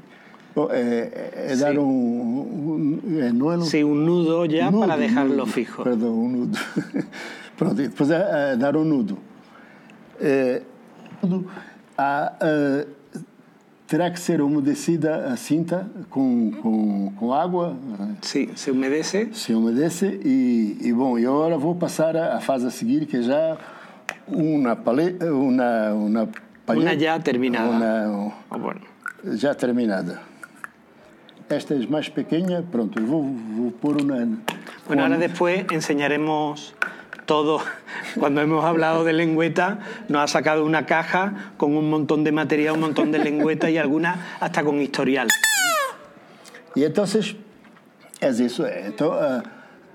oh, 0.54 0.68
é, 0.70 1.30
é 1.52 1.56
dar 1.56 1.72
Sim. 1.72 1.78
um, 1.78 3.00
um 3.04 3.20
é 3.20 3.32
nuelo. 3.32 3.64
Sí, 3.64 3.84
un 3.84 4.04
nudo 4.06 4.46
ya 4.46 4.70
Nudo, 4.70 4.86
para 4.86 4.96
dejarlo 4.96 5.36
nudo. 5.36 5.46
fijo. 5.46 5.82
Perdão, 5.82 6.14
um 6.24 6.28
nudo. 6.28 6.58
Pronto, 7.56 7.80
e 7.82 7.88
depois 7.88 8.10
é, 8.10 8.52
é 8.52 8.56
dar 8.56 8.76
um 8.76 8.84
nudo. 8.84 9.18
É, 10.20 10.62
nudo, 11.22 11.46
há, 11.98 12.32
é, 12.40 12.86
terá 13.86 14.10
que 14.10 14.18
ser 14.18 14.40
umedecida 14.40 15.26
a 15.26 15.36
cinta 15.36 15.86
com, 16.08 16.50
com, 16.62 17.12
com 17.16 17.32
água, 17.32 17.76
é, 18.00 18.04
Sí, 18.22 18.48
se 18.56 18.70
humedece. 18.70 19.28
se 19.32 19.52
umedece 19.52 20.18
e, 20.24 20.78
e 20.80 20.92
bom, 20.92 21.18
e 21.18 21.26
agora 21.26 21.58
vou 21.58 21.74
passar 21.74 22.16
a, 22.16 22.36
a 22.36 22.40
fase 22.40 22.66
a 22.66 22.70
seguir, 22.70 23.06
que 23.06 23.18
é 23.18 23.22
já 23.22 23.58
uma 24.26 24.74
paleta, 24.74 25.32
uma, 25.32 25.92
uma 25.92 26.28
Una 26.66 26.94
ya 26.94 27.18
terminada. 27.20 27.68
uma- 27.70 28.32
Ah, 28.50 28.56
bueno. 28.58 28.80
já 29.36 29.54
terminada. 29.54 30.20
Esta 31.48 31.74
é 31.74 31.86
mais 31.86 32.08
pequena, 32.08 32.62
pronto, 32.62 32.98
eu 32.98 33.06
vou, 33.06 33.22
vou 33.22 33.70
pôr 33.70 34.00
uma... 34.00 34.16
Bueno, 34.86 35.02
ahora 35.02 35.18
después 35.18 35.66
enseñaremos 35.70 36.74
todo. 37.26 37.60
Cuando 38.18 38.40
hemos 38.40 38.64
hablado 38.64 39.04
de 39.04 39.12
lengüeta, 39.12 39.78
nos 40.08 40.22
ha 40.22 40.26
sacado 40.28 40.64
una 40.64 40.86
caja 40.86 41.52
con 41.58 41.76
un 41.76 41.90
montón 41.90 42.24
de 42.24 42.32
material, 42.32 42.74
un 42.74 42.80
montón 42.80 43.12
de 43.12 43.18
lengüeta 43.18 43.68
y 43.70 43.76
algunas 43.76 44.16
hasta 44.40 44.64
con 44.64 44.80
historial. 44.80 45.28
E 46.76 46.84
então, 46.84 47.04
é 47.04 48.28
isso. 48.30 48.64
é. 48.64 48.88
Então, 48.88 49.12
ah, 49.12 49.42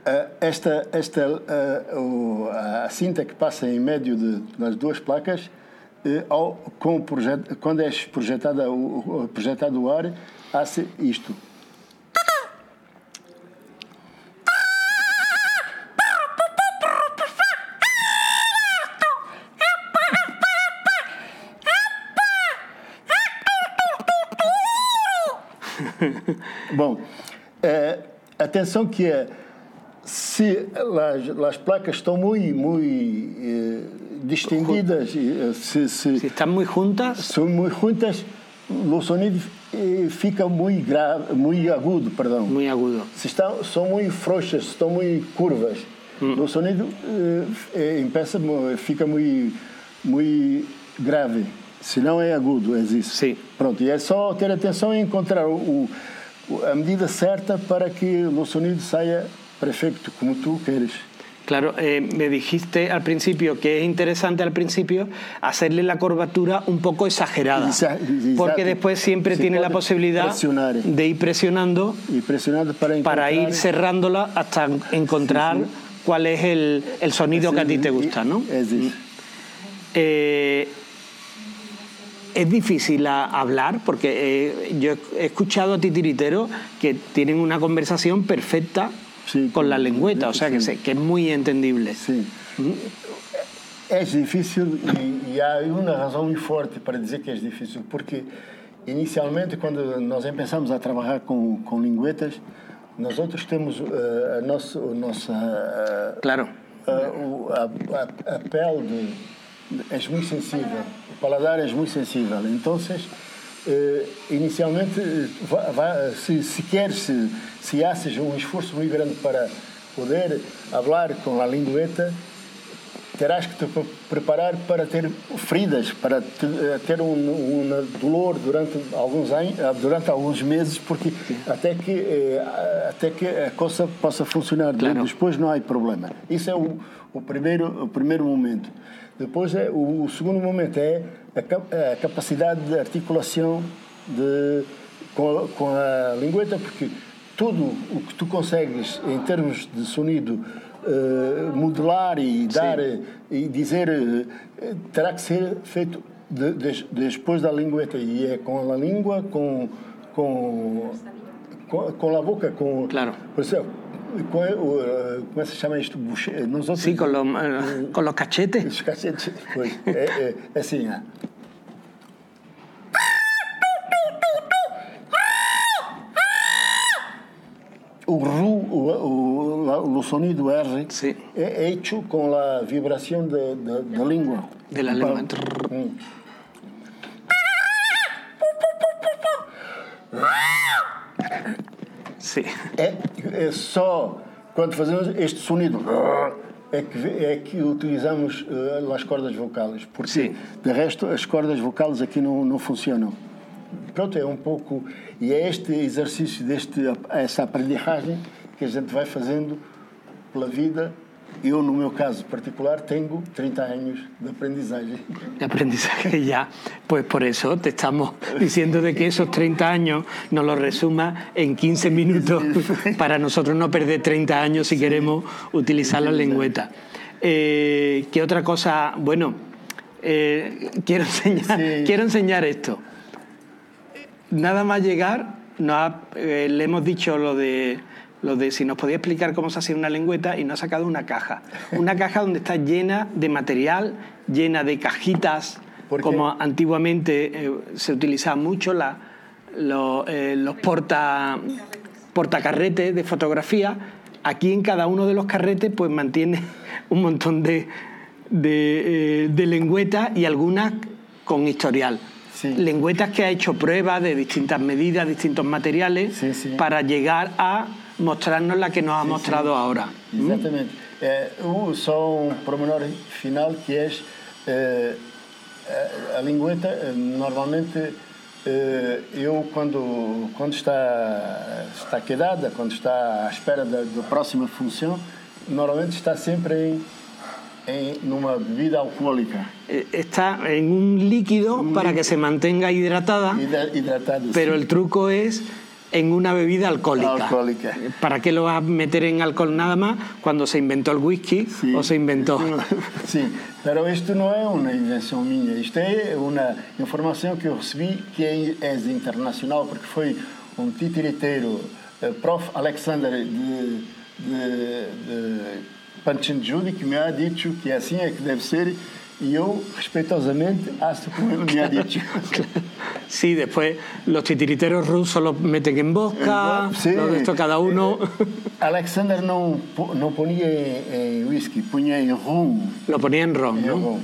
ah, 0.05 0.27
esta, 0.41 0.87
esta 0.93 1.21
ah, 1.47 1.97
o- 1.97 2.47
a 2.51 2.89
cinta 2.89 3.25
que 3.25 3.33
passa 3.33 3.67
em 3.67 3.79
médio 3.79 4.15
de, 4.15 4.31
das 4.57 4.75
duas 4.75 4.99
placas, 4.99 5.41
eh, 5.41 5.49
ao, 6.29 6.55
com 6.79 6.97
o 6.97 7.01
projet, 7.01 7.55
quando 7.55 7.81
é 7.81 7.89
projetada 8.11 8.69
o, 8.71 9.29
projetado 9.33 9.81
o 9.81 9.91
ar, 9.91 10.13
há-se 10.53 10.87
isto. 10.99 11.35
Bom, 26.73 27.01
eh, 27.61 27.99
atenção 28.37 28.87
que 28.87 29.05
é, 29.05 29.27
se 30.03 30.67
as, 30.75 31.29
as 31.43 31.57
placas 31.57 31.95
estão 31.95 32.17
muito, 32.17 32.55
muito 32.55 33.39
eh, 33.41 33.98
distendidas, 34.29 35.09
eh, 35.15 35.51
se, 35.53 35.89
se, 35.89 36.15
están 36.27 36.49
muy 36.51 36.65
juntas, 36.65 37.17
são 37.25 37.45
muito 37.47 37.75
juntas, 37.79 38.23
o 38.69 39.01
sonido 39.01 39.39
eh, 39.73 40.07
fica 40.09 40.47
muito 40.47 40.87
grave, 40.87 41.33
muito 41.33 41.73
agudo, 41.73 42.11
perdão. 42.11 42.45
muy 42.45 42.67
agudo. 42.69 43.03
Se 43.15 43.27
estão, 43.27 43.63
são 43.63 43.85
muito 43.89 44.11
frouxas, 44.11 44.63
se 44.65 44.69
estão 44.71 44.89
muito 44.89 45.25
curvas, 45.35 45.77
o 46.21 46.47
sonido 46.47 46.87
eh, 47.03 47.43
eh, 47.75 47.99
empeça, 48.01 48.39
fica 48.77 49.05
muito, 49.07 49.55
muito 50.03 50.67
grave. 50.99 51.45
Se 51.81 52.01
não 52.01 52.19
é 52.21 52.33
agudo, 52.33 52.75
é 52.75 52.81
isso. 52.81 53.15
Sim. 53.15 53.37
Pronto, 53.57 53.81
e 53.81 53.89
é 53.89 53.97
só 53.97 54.33
ter 54.33 54.51
atenção 54.51 54.93
e 54.93 54.99
encontrar 54.99 55.47
o, 55.47 55.87
o- 56.49 56.61
a 56.69 56.75
medida 56.75 57.07
certa 57.07 57.57
para 57.57 57.89
que 57.89 58.23
o 58.25 58.45
sonido 58.45 58.81
saia 58.81 59.25
perfeito, 59.61 60.11
como 60.19 60.35
tu 60.35 60.59
queres. 60.65 60.91
Claro, 61.49 61.73
eh, 61.79 62.07
me 62.15 62.29
dijiste 62.29 62.91
al 62.91 63.01
principio 63.01 63.59
que 63.59 63.79
es 63.79 63.83
interesante 63.83 64.43
al 64.43 64.51
principio 64.51 65.07
hacerle 65.41 65.81
la 65.81 65.97
curvatura 65.97 66.61
un 66.67 66.77
poco 66.77 67.07
exagerada, 67.07 67.65
exacto. 67.65 68.05
porque 68.37 68.63
después 68.63 68.99
siempre 68.99 69.35
Se 69.35 69.41
tiene 69.41 69.59
la 69.59 69.71
posibilidad 69.71 70.25
presionar. 70.27 70.75
de 70.75 71.07
ir 71.07 71.17
presionando 71.17 71.95
para 73.03 73.31
ir 73.31 73.51
cerrándola 73.55 74.29
hasta 74.35 74.69
encontrar 74.91 75.57
cuál 76.05 76.27
es 76.27 76.43
el, 76.43 76.83
el 77.01 77.13
sonido 77.13 77.51
que 77.51 77.61
a 77.61 77.65
ti 77.65 77.79
te 77.79 77.89
gusta, 77.89 78.23
¿no? 78.23 78.43
É 78.51 78.61
isso. 78.61 78.93
Eh, 79.95 80.67
es 82.35 82.47
difícil 82.47 83.07
a- 83.07 83.25
hablar 83.25 83.79
porque 83.83 84.09
eh, 84.69 84.77
yo 84.79 84.93
he 85.17 85.25
escuchado 85.25 85.73
a 85.73 85.79
titiriteros 85.79 86.47
que 86.79 86.93
tienen 86.93 87.37
una 87.39 87.59
conversación 87.59 88.21
perfecta 88.23 88.91
Sí, 89.31 89.49
con 89.53 89.69
la 89.69 89.77
lengüeta, 89.77 90.29
o 90.29 90.33
sea 90.33 90.49
que, 90.49 90.59
sí. 90.59 90.65
se- 90.67 90.77
que 90.77 90.91
es 90.91 90.97
muy 90.97 91.29
entendible. 91.29 91.93
Sim. 91.93 92.25
É 93.89 94.03
difícil 94.03 94.79
e, 94.99 95.35
e 95.35 95.41
há 95.41 95.59
uma 95.65 95.95
razão 95.95 96.23
muito 96.25 96.41
forte 96.41 96.79
para 96.79 96.97
dizer 96.97 97.21
que 97.21 97.31
é 97.31 97.35
difícil, 97.35 97.81
porque 97.89 98.23
inicialmente 98.85 99.57
quando 99.57 99.99
nós 99.99 100.25
começamos 100.25 100.69
a 100.71 100.77
trabalhar 100.79 101.19
com, 101.21 101.57
com 101.63 101.81
linguetas, 101.81 102.39
nós 102.97 103.17
outros 103.17 103.45
temos 103.45 103.79
eh, 103.79 104.39
a 104.39 104.41
nossa, 104.45 104.77
a 104.79 104.93
nossa 104.93 105.33
eh, 105.33 106.19
Claro. 106.21 106.49
o- 106.87 107.49
a, 107.51 107.63
a, 107.63 108.35
a 108.35 108.39
pele 108.39 108.81
de, 109.71 109.83
é 109.91 110.09
muito 110.09 110.27
sensível, 110.27 110.81
o 111.11 111.15
paladar 111.21 111.59
é 111.59 111.65
muito 111.71 111.91
sensível. 111.91 112.39
Então, 112.47 112.79
inicialmente, 114.29 114.99
eh, 114.99 115.27
va- 115.49 116.11
se, 116.15 116.43
se 116.43 116.61
queres, 116.63 116.97
se, 116.99 117.29
se 117.61 117.83
haces 117.83 118.17
um 118.17 118.35
esforço 118.35 118.75
muito 118.75 118.91
grande 118.91 119.15
para 119.15 119.47
poder 119.95 120.39
falar 120.69 121.13
com 121.23 121.41
a 121.41 121.45
lingueta, 121.47 122.13
terás 123.17 123.45
que 123.45 123.55
te 123.55 123.65
pre- 123.65 123.83
preparar 124.09 124.55
para 124.67 124.85
ter 124.85 125.09
feridas, 125.37 125.91
para 125.91 126.17
eh, 126.19 126.79
ter 126.87 127.01
um, 127.01 127.11
um 127.11 127.87
dolor 127.99 128.37
durante 128.39 128.79
alguns 128.93 129.31
anos, 129.31 129.59
eh, 129.59 129.73
durante 129.81 130.09
alguns 130.09 130.41
meses, 130.41 130.77
porque 130.77 131.11
até 131.47 131.75
que 131.75 132.37
até 132.89 133.09
que 133.09 133.27
a 133.27 133.51
coisa 133.51 133.87
possa 134.01 134.23
funcionar. 134.25 134.73
Claro. 134.75 135.03
Depois 135.03 135.37
não 135.37 135.49
há 135.51 135.59
problema. 135.59 136.09
Isso 136.29 136.49
é 136.49 136.55
o, 136.55 136.79
o 137.13 137.21
primeiro 137.21 137.83
o 137.83 137.87
primeiro 137.87 138.23
momento. 138.25 138.69
Depois 139.19 139.53
é 139.53 139.69
o, 139.69 140.03
o 140.03 140.09
segundo 140.09 140.39
momento 140.39 140.77
é 140.77 141.03
a, 141.35 141.93
a 141.93 141.95
capacidade 141.97 142.61
de 142.61 142.79
articulação 142.79 143.61
de 144.07 144.63
com 145.15 145.39
a, 145.39 145.47
com 145.49 145.69
a 145.69 146.15
lingueta, 146.19 146.57
porque 146.57 146.89
tudo 147.35 147.63
o 147.91 148.01
que 148.07 148.13
tu 148.15 148.25
consegues 148.25 149.01
em 149.07 149.17
termos 149.19 149.67
de 149.73 149.83
sonido 149.85 150.43
eh, 150.85 151.51
modelar 151.53 152.17
e 152.19 152.47
dar 152.47 152.79
eh, 152.79 152.99
e 153.29 153.47
dizer 153.47 153.89
eh, 153.89 154.73
terá 154.93 155.13
que 155.13 155.21
ser 155.21 155.57
feito 155.63 156.01
de- 156.29 156.53
des- 156.53 156.85
depois 156.91 157.41
da 157.41 157.51
lingueta 157.51 157.97
e 157.97 158.25
é 158.25 158.37
com 158.37 158.71
a 158.71 158.75
língua 158.77 159.23
com 159.23 159.67
com 160.15 160.91
com, 161.69 161.91
com 161.93 162.17
a 162.17 162.21
boca 162.21 162.51
com 162.51 162.87
Claro. 162.87 163.13
por 163.35 163.41
exemplo 163.43 163.71
como 164.31 165.41
é 165.41 165.43
que 165.43 165.45
se 165.51 165.55
chama 165.55 165.77
isto 165.79 165.97
Buche- 165.97 166.45
nós 166.47 166.67
outros- 166.69 166.81
Sí, 166.81 166.95
con 166.95 167.11
los, 167.11 167.25
eh, 167.25 167.89
con 167.91 168.03
los 168.05 168.13
cachetes. 168.15 168.65
os 168.65 168.81
cacetes 168.81 169.31
pois, 169.53 169.71
é, 169.85 170.33
é 170.55 170.59
assim 170.59 170.87
ah. 170.87 171.01
O 178.07 178.15
ru, 178.17 178.47
o, 178.77 178.79
o, 179.09 179.97
o 179.99 180.03
sonido 180.03 180.43
R 180.49 180.87
Sí. 180.89 181.09
é 181.35 181.69
hecho 181.69 182.01
com 182.11 182.33
a 182.35 182.61
vibração 182.71 183.21
da, 183.27 183.43
língua. 184.03 184.39
De 184.71 184.81
la 184.81 184.93
lengua. 184.93 185.23
Hum. 185.71 185.89
Sí. 192.29 192.45
É, 192.77 192.93
é 193.47 193.51
só 193.51 194.21
quando 194.53 194.75
fazemos 194.75 195.07
este 195.17 195.39
sonido 195.39 195.83
é 196.71 196.83
que, 196.83 197.25
é 197.25 197.37
que 197.37 197.59
utilizamos 197.59 198.43
uh, 198.43 198.93
as 198.93 199.03
cordas 199.03 199.35
vocais, 199.35 199.83
porque 199.91 200.11
Sim. 200.11 200.35
de 200.61 200.71
resto 200.71 201.07
as 201.07 201.25
cordas 201.25 201.59
vocais 201.59 202.03
aqui 202.03 202.21
não, 202.21 202.45
não 202.45 202.59
funcionam. 202.59 203.11
Pronto, 203.95 204.15
é 204.15 204.23
um 204.23 204.35
pouco. 204.35 204.83
E 205.19 205.33
é 205.33 205.49
este 205.49 205.73
exercício, 205.73 206.45
deste, 206.45 206.81
essa 207.09 207.41
aprendizagem 207.43 208.19
que 208.59 208.65
a 208.65 208.67
gente 208.67 208.93
vai 208.93 209.05
fazendo 209.07 209.57
pela 210.31 210.47
vida. 210.47 210.93
Eu, 211.41 211.63
no 211.63 211.71
meu 211.73 211.91
caso 211.91 212.25
particular, 212.25 212.81
tenho 212.81 213.23
30 213.33 213.63
años 213.63 213.99
de 214.19 214.29
aprendizagem. 214.29 214.97
de 215.39 215.45
aprendizaje 215.45 216.25
ya. 216.25 216.49
Pues 216.85 217.05
por 217.05 217.23
eso 217.23 217.55
te 217.57 217.69
estamos 217.69 218.11
diciendo 218.39 218.81
de 218.81 218.93
que 218.93 219.07
esos 219.07 219.31
30 219.31 219.69
años 219.69 220.03
nos 220.31 220.43
los 220.45 220.59
resuma 220.59 221.31
en 221.35 221.55
15 221.55 221.91
minutos 221.91 222.43
para 222.97 223.17
nosotros 223.17 223.55
no 223.55 223.71
perder 223.71 224.01
30 224.01 224.41
años 224.41 224.67
si 224.67 224.77
queremos 224.77 225.23
utilizar 225.53 226.01
la 226.01 226.11
lengüeta. 226.11 226.71
Eh, 227.21 228.05
¿Qué 228.11 228.21
otra 228.21 228.43
cosa? 228.43 228.93
Bueno, 228.97 229.33
eh, 230.01 230.71
quiero, 230.85 231.05
enseñar, 231.05 231.57
Sí. 231.57 231.83
quiero 231.85 232.03
enseñar 232.03 232.43
esto. 232.43 232.79
Nada 234.31 234.63
más 234.63 234.81
llegar, 234.83 235.35
nos 235.57 235.75
ha- 235.75 236.01
eh, 236.15 236.47
le 236.49 236.63
hemos 236.65 236.83
dicho 236.83 237.17
lo 237.17 237.35
de, 237.35 237.79
lo 238.21 238.35
de 238.35 238.51
si 238.51 238.65
nos 238.65 238.77
podía 238.77 238.97
explicar 238.97 239.33
cómo 239.33 239.49
se 239.49 239.59
hacía 239.59 239.75
una 239.75 239.89
lengüeta 239.89 240.37
y 240.37 240.43
nos 240.43 240.59
ha 240.59 240.65
sacado 240.65 240.85
una 240.85 241.05
caja. 241.05 241.41
Una 241.71 241.95
caja 241.95 242.21
donde 242.21 242.39
está 242.39 242.55
llena 242.57 243.07
de 243.15 243.29
material, 243.29 243.93
llena 244.27 244.63
de 244.63 244.77
cajitas, 244.79 245.59
como 246.01 246.29
antiguamente 246.39 247.45
eh, 247.45 247.51
se 247.75 247.93
utilizaba 247.93 248.35
mucho 248.35 248.73
la- 248.73 248.97
lo- 249.57 250.05
eh, 250.07 250.35
los 250.35 250.55
porta, 250.57 251.39
portacarretes 252.13 252.93
de 252.95 253.03
fotografía. 253.03 253.77
Aquí 254.23 254.51
en 254.51 254.61
cada 254.61 254.87
uno 254.87 255.05
de 255.07 255.13
los 255.13 255.25
carretes 255.25 255.71
pues 255.75 255.89
mantiene 255.89 256.41
un 256.89 257.01
montón 257.01 257.41
de, 257.43 257.67
de, 258.29 259.23
eh, 259.25 259.29
de 259.29 259.45
lengüetas 259.45 260.15
y 260.17 260.25
algunas 260.25 260.73
con 261.23 261.47
historial. 261.47 261.99
Sí. 262.33 262.53
Lengüetas 262.53 263.09
que 263.09 263.23
ha 263.23 263.29
hecho 263.29 263.53
pruebas 263.55 264.01
de 264.01 264.15
distintas 264.15 264.59
medidas, 264.61 265.07
distintos 265.07 265.45
materiales, 265.45 266.15
Sí, 266.15 266.33
sí. 266.33 266.49
para 266.57 266.81
llegar 266.81 267.31
a 267.37 267.67
mostrarnos 267.99 268.57
la 268.57 268.69
que 268.69 268.81
nos 268.81 268.95
ha 268.95 269.03
mostrado 269.03 269.53
ahora. 269.53 269.87
Exatamente. 270.13 270.71
É, 271.01 271.31
o- 271.43 271.73
só 271.75 271.97
um 272.27 272.33
pormenor 272.45 272.81
final 273.21 273.53
que 273.65 273.75
é 273.75 273.91
eh, 274.47 274.95
a, 276.17 276.21
lingueta, 276.21 276.67
eh, 276.67 276.93
normalmente 276.95 277.93
eh, 278.45 279.01
eu 279.13 279.47
quando, 279.53 280.29
quando 280.37 280.53
está, 280.53 281.65
está 281.75 282.01
quedada, 282.01 282.51
quando 282.55 282.71
está 282.73 283.27
à 283.27 283.29
espera 283.31 283.63
da, 283.65 283.81
da 283.83 284.03
próxima 284.09 284.47
função, 284.47 284.99
normalmente 285.47 285.95
está 285.95 286.15
sempre 286.17 286.53
em, 286.55 286.81
em 287.67 287.99
numa 288.03 288.37
bebida 288.37 288.79
alcoólica, 288.79 289.45
Eh, 289.67 289.85
Está 289.93 290.39
en 290.51 290.71
un 290.71 290.97
líquido 291.09 291.63
para 291.73 291.93
que 291.93 292.03
se 292.03 292.17
mantenga 292.17 292.71
hidratada. 292.71 293.35
hidra- 293.39 293.69
hidratada. 293.73 294.23
Pero 294.33 294.53
sim. 294.53 294.59
el 294.61 294.67
truco 294.67 295.09
es 295.09 295.43
en 295.91 296.11
una 296.11 296.33
bebida 296.33 296.67
alcohólica. 296.67 297.13
Alcohólica. 297.13 297.75
¿Para 297.99 298.19
qué 298.19 298.31
lo 298.31 298.43
vas 298.43 298.57
a 298.57 298.61
meter 298.61 299.03
en 299.03 299.21
alcohol 299.21 299.55
nada 299.55 299.75
más 299.75 299.97
cuando 300.21 300.45
se 300.45 300.57
inventó 300.57 300.91
el 300.91 300.97
whisky 300.97 301.45
Sim. 301.45 301.75
o 301.75 301.83
se 301.83 301.95
inventó? 301.95 302.39
Sim, 303.05 303.31
pero 303.63 303.89
isto 303.89 304.13
não 304.15 304.33
é 304.33 304.47
uma 304.47 304.71
invenção 304.71 305.23
minha, 305.23 305.53
isto 305.55 305.77
é 305.79 306.15
uma 306.17 306.55
informação 306.79 307.35
que 307.35 307.47
eu 307.47 307.57
recebi 307.57 308.03
que 308.15 308.23
é 308.23 308.75
internacional, 308.75 309.65
porque 309.65 309.85
foi 309.85 310.17
um 310.57 310.71
titiriteiro, 310.71 311.59
eh, 312.01 312.11
prof. 312.21 312.49
Alexander 312.53 313.11
de, 313.11 313.83
de, 314.19 314.85
de 315.07 315.41
Panchenjudi, 316.03 316.73
que 316.73 316.85
me 316.85 316.97
ha 316.97 317.11
dito 317.11 317.51
que 317.61 317.71
assim 317.71 317.97
é 317.97 318.09
que 318.09 318.21
deve 318.21 318.43
ser, 318.43 318.75
e 319.21 319.33
eu, 319.35 319.61
respeitosamente, 319.75 320.71
acho 320.81 321.11
como 321.11 321.31
ele 321.31 321.45
me 321.53 321.59
ha 321.61 321.67
dito. 321.67 321.99
Sí, 323.07 323.33
después 323.33 323.75
los 324.05 324.23
titiriteros 324.23 324.87
rusos 324.87 325.21
los 325.21 325.39
meten 325.39 325.77
en 325.79 325.93
vodka, 325.93 326.69
Sí. 326.77 326.91
lo 326.91 327.07
de 327.07 327.17
esto 327.17 327.35
cada 327.35 327.57
uno 327.57 327.97
Alexander 328.59 329.21
não, 329.23 329.59
po- 329.75 329.93
não 329.95 330.11
ponia 330.11 330.45
em, 330.45 331.23
em 331.23 331.25
whisky, 331.25 331.61
punha 331.63 331.99
em 331.99 332.11
rum. 332.13 332.59
lo 332.87 332.99
ponía 332.99 333.23
en 333.23 333.33
ron, 333.33 333.57
En 333.59 333.65
¿no? 333.67 333.73
ron. 333.73 333.99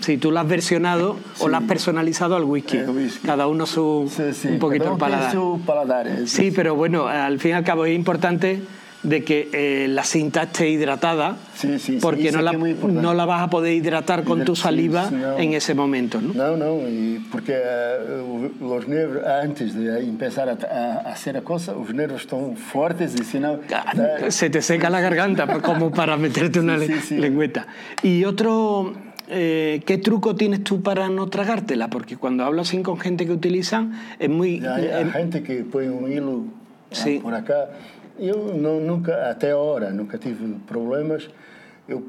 Sí, 0.00 0.16
tú 0.18 0.30
lo 0.30 0.40
has 0.40 0.48
versionado 0.48 1.16
o 1.40 1.48
lo 1.48 1.56
has 1.56 1.62
Sí. 1.62 1.68
personalizado 1.68 2.34
al 2.36 2.44
whisky. 2.44 2.78
Whisky. 2.78 3.26
Cada 3.26 3.46
uno 3.46 3.66
su 3.66 4.10
Sí, 4.14 4.32
sí, 4.34 4.48
un 4.48 4.58
poquito 4.58 4.92
el 4.92 4.98
paladar. 4.98 5.30
seu 5.32 5.58
paladar. 5.64 6.06
Sí, 6.26 6.50
pero 6.54 6.74
bueno, 6.74 7.06
al 7.06 7.38
fin 7.38 7.50
y 7.52 7.54
al 7.54 7.64
cabo 7.64 7.84
es 7.86 7.94
importante 7.94 8.60
de 9.02 9.24
que 9.24 9.48
eh, 9.52 9.86
la 9.88 10.04
cinta 10.04 10.42
esté 10.42 10.68
hidratada, 10.68 11.36
Sí, 11.54 11.78
sí, 11.78 11.94
sí, 11.94 11.98
porque 12.02 12.30
no, 12.32 12.42
la, 12.42 12.52
no 12.52 13.14
la 13.14 13.24
vas 13.24 13.42
a 13.42 13.48
poder 13.48 13.72
hidratar 13.72 14.24
con 14.24 14.44
tu 14.44 14.54
Sí, 14.54 14.62
saliva 14.62 15.08
sí, 15.08 15.14
no. 15.14 15.38
en 15.38 15.54
ese 15.54 15.72
momento. 15.74 16.20
¿no? 16.20 16.34
Não, 16.34 16.56
não, 16.56 16.80
e 16.86 17.20
porque 17.32 17.52
eh, 17.56 18.20
o- 18.20 18.74
os 18.76 18.86
nervos, 18.88 19.22
antes 19.24 19.72
de 19.74 19.88
empezar 20.04 20.48
a, 20.50 20.56
a, 20.60 21.12
hacer 21.12 21.36
a 21.36 21.40
cosa, 21.40 21.72
os 21.76 21.88
nervos 21.94 22.22
estão 22.22 22.54
fortes 22.56 23.14
e 23.14 23.24
senão... 23.24 23.60
tá- 23.66 24.30
Se 24.30 24.50
te 24.50 24.60
seca 24.60 24.90
la 24.90 25.00
garganta 25.00 25.46
pues, 25.46 25.62
como 25.62 25.90
para 25.90 26.16
meterte 26.18 26.60
una 26.60 26.78
Sí, 26.78 26.86
le- 26.88 27.00
sí, 27.00 27.00
sí. 27.08 27.16
lengüeta. 27.16 27.66
Y 28.02 28.24
otro, 28.24 28.92
eh, 29.28 29.80
¿qué 29.86 29.96
truco 29.96 30.34
tienes 30.36 30.62
tú 30.62 30.82
para 30.82 31.08
no 31.08 31.28
tragártela? 31.28 31.88
Porque 31.88 32.16
cuando 32.18 32.44
hablo 32.44 32.60
así 32.62 32.82
con 32.82 32.98
gente 32.98 33.24
que 33.24 33.32
utilizan, 33.32 33.92
es 34.18 34.28
muy... 34.28 34.60
Há, 34.64 34.78
eh, 34.80 34.92
há 34.92 35.10
gente 35.12 35.42
que 35.42 35.64
põe 35.64 35.88
um 35.88 36.06
hilo 36.06 36.44
ah, 36.92 36.94
Sim. 36.94 37.22
por 37.22 37.32
acá. 37.34 37.68
Eu 38.20 38.54
não, 38.54 38.80
nunca, 38.80 39.30
até 39.30 39.52
agora, 39.52 39.90
nunca 39.90 40.18
tive 40.18 40.54
problemas. 40.66 41.28
Eu, 41.88 42.06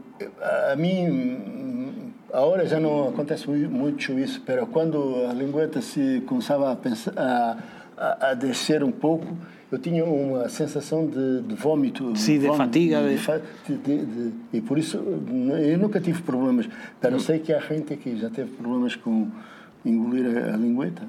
a 0.71 0.75
mim, 0.75 1.09
hum, 1.09 1.91
agora 2.31 2.65
já 2.67 2.79
não 2.79 3.07
acontece 3.09 3.47
mui- 3.49 3.67
muito 3.67 4.11
isso, 4.19 4.41
mas 4.45 4.69
quando 4.69 5.25
a 5.29 5.33
lingueta 5.33 5.81
se 5.81 6.21
começava 6.27 6.71
a, 6.71 6.75
pensar, 6.75 7.13
a, 7.17 7.57
a, 7.97 8.29
a 8.31 8.33
descer 8.33 8.83
um 8.83 8.91
pouco, 8.91 9.25
eu 9.71 9.79
tinha 9.79 10.03
uma 10.03 10.49
sensação 10.49 11.07
de, 11.07 11.41
de 11.43 11.55
vômito. 11.55 12.13
Sim, 12.17 12.33
de 12.39 12.45
vômito, 12.47 12.57
fatiga, 12.65 13.01
de- 13.01 13.17
de- 13.69 13.77
de- 13.77 14.05
de- 14.05 14.33
e 14.51 14.59
por 14.61 14.77
isso 14.77 14.97
eu 14.97 15.77
nunca 15.77 16.01
tive 16.01 16.21
problemas. 16.21 16.67
Mas 17.01 17.11
eu 17.13 17.19
sei 17.21 17.39
que 17.39 17.53
há 17.53 17.59
gente 17.59 17.95
que 17.95 18.17
já 18.17 18.29
teve 18.29 18.51
problemas 18.51 18.97
com 18.97 19.27
engolir 19.85 20.25
a, 20.45 20.55
a 20.55 20.57
lingueta. 20.57 21.03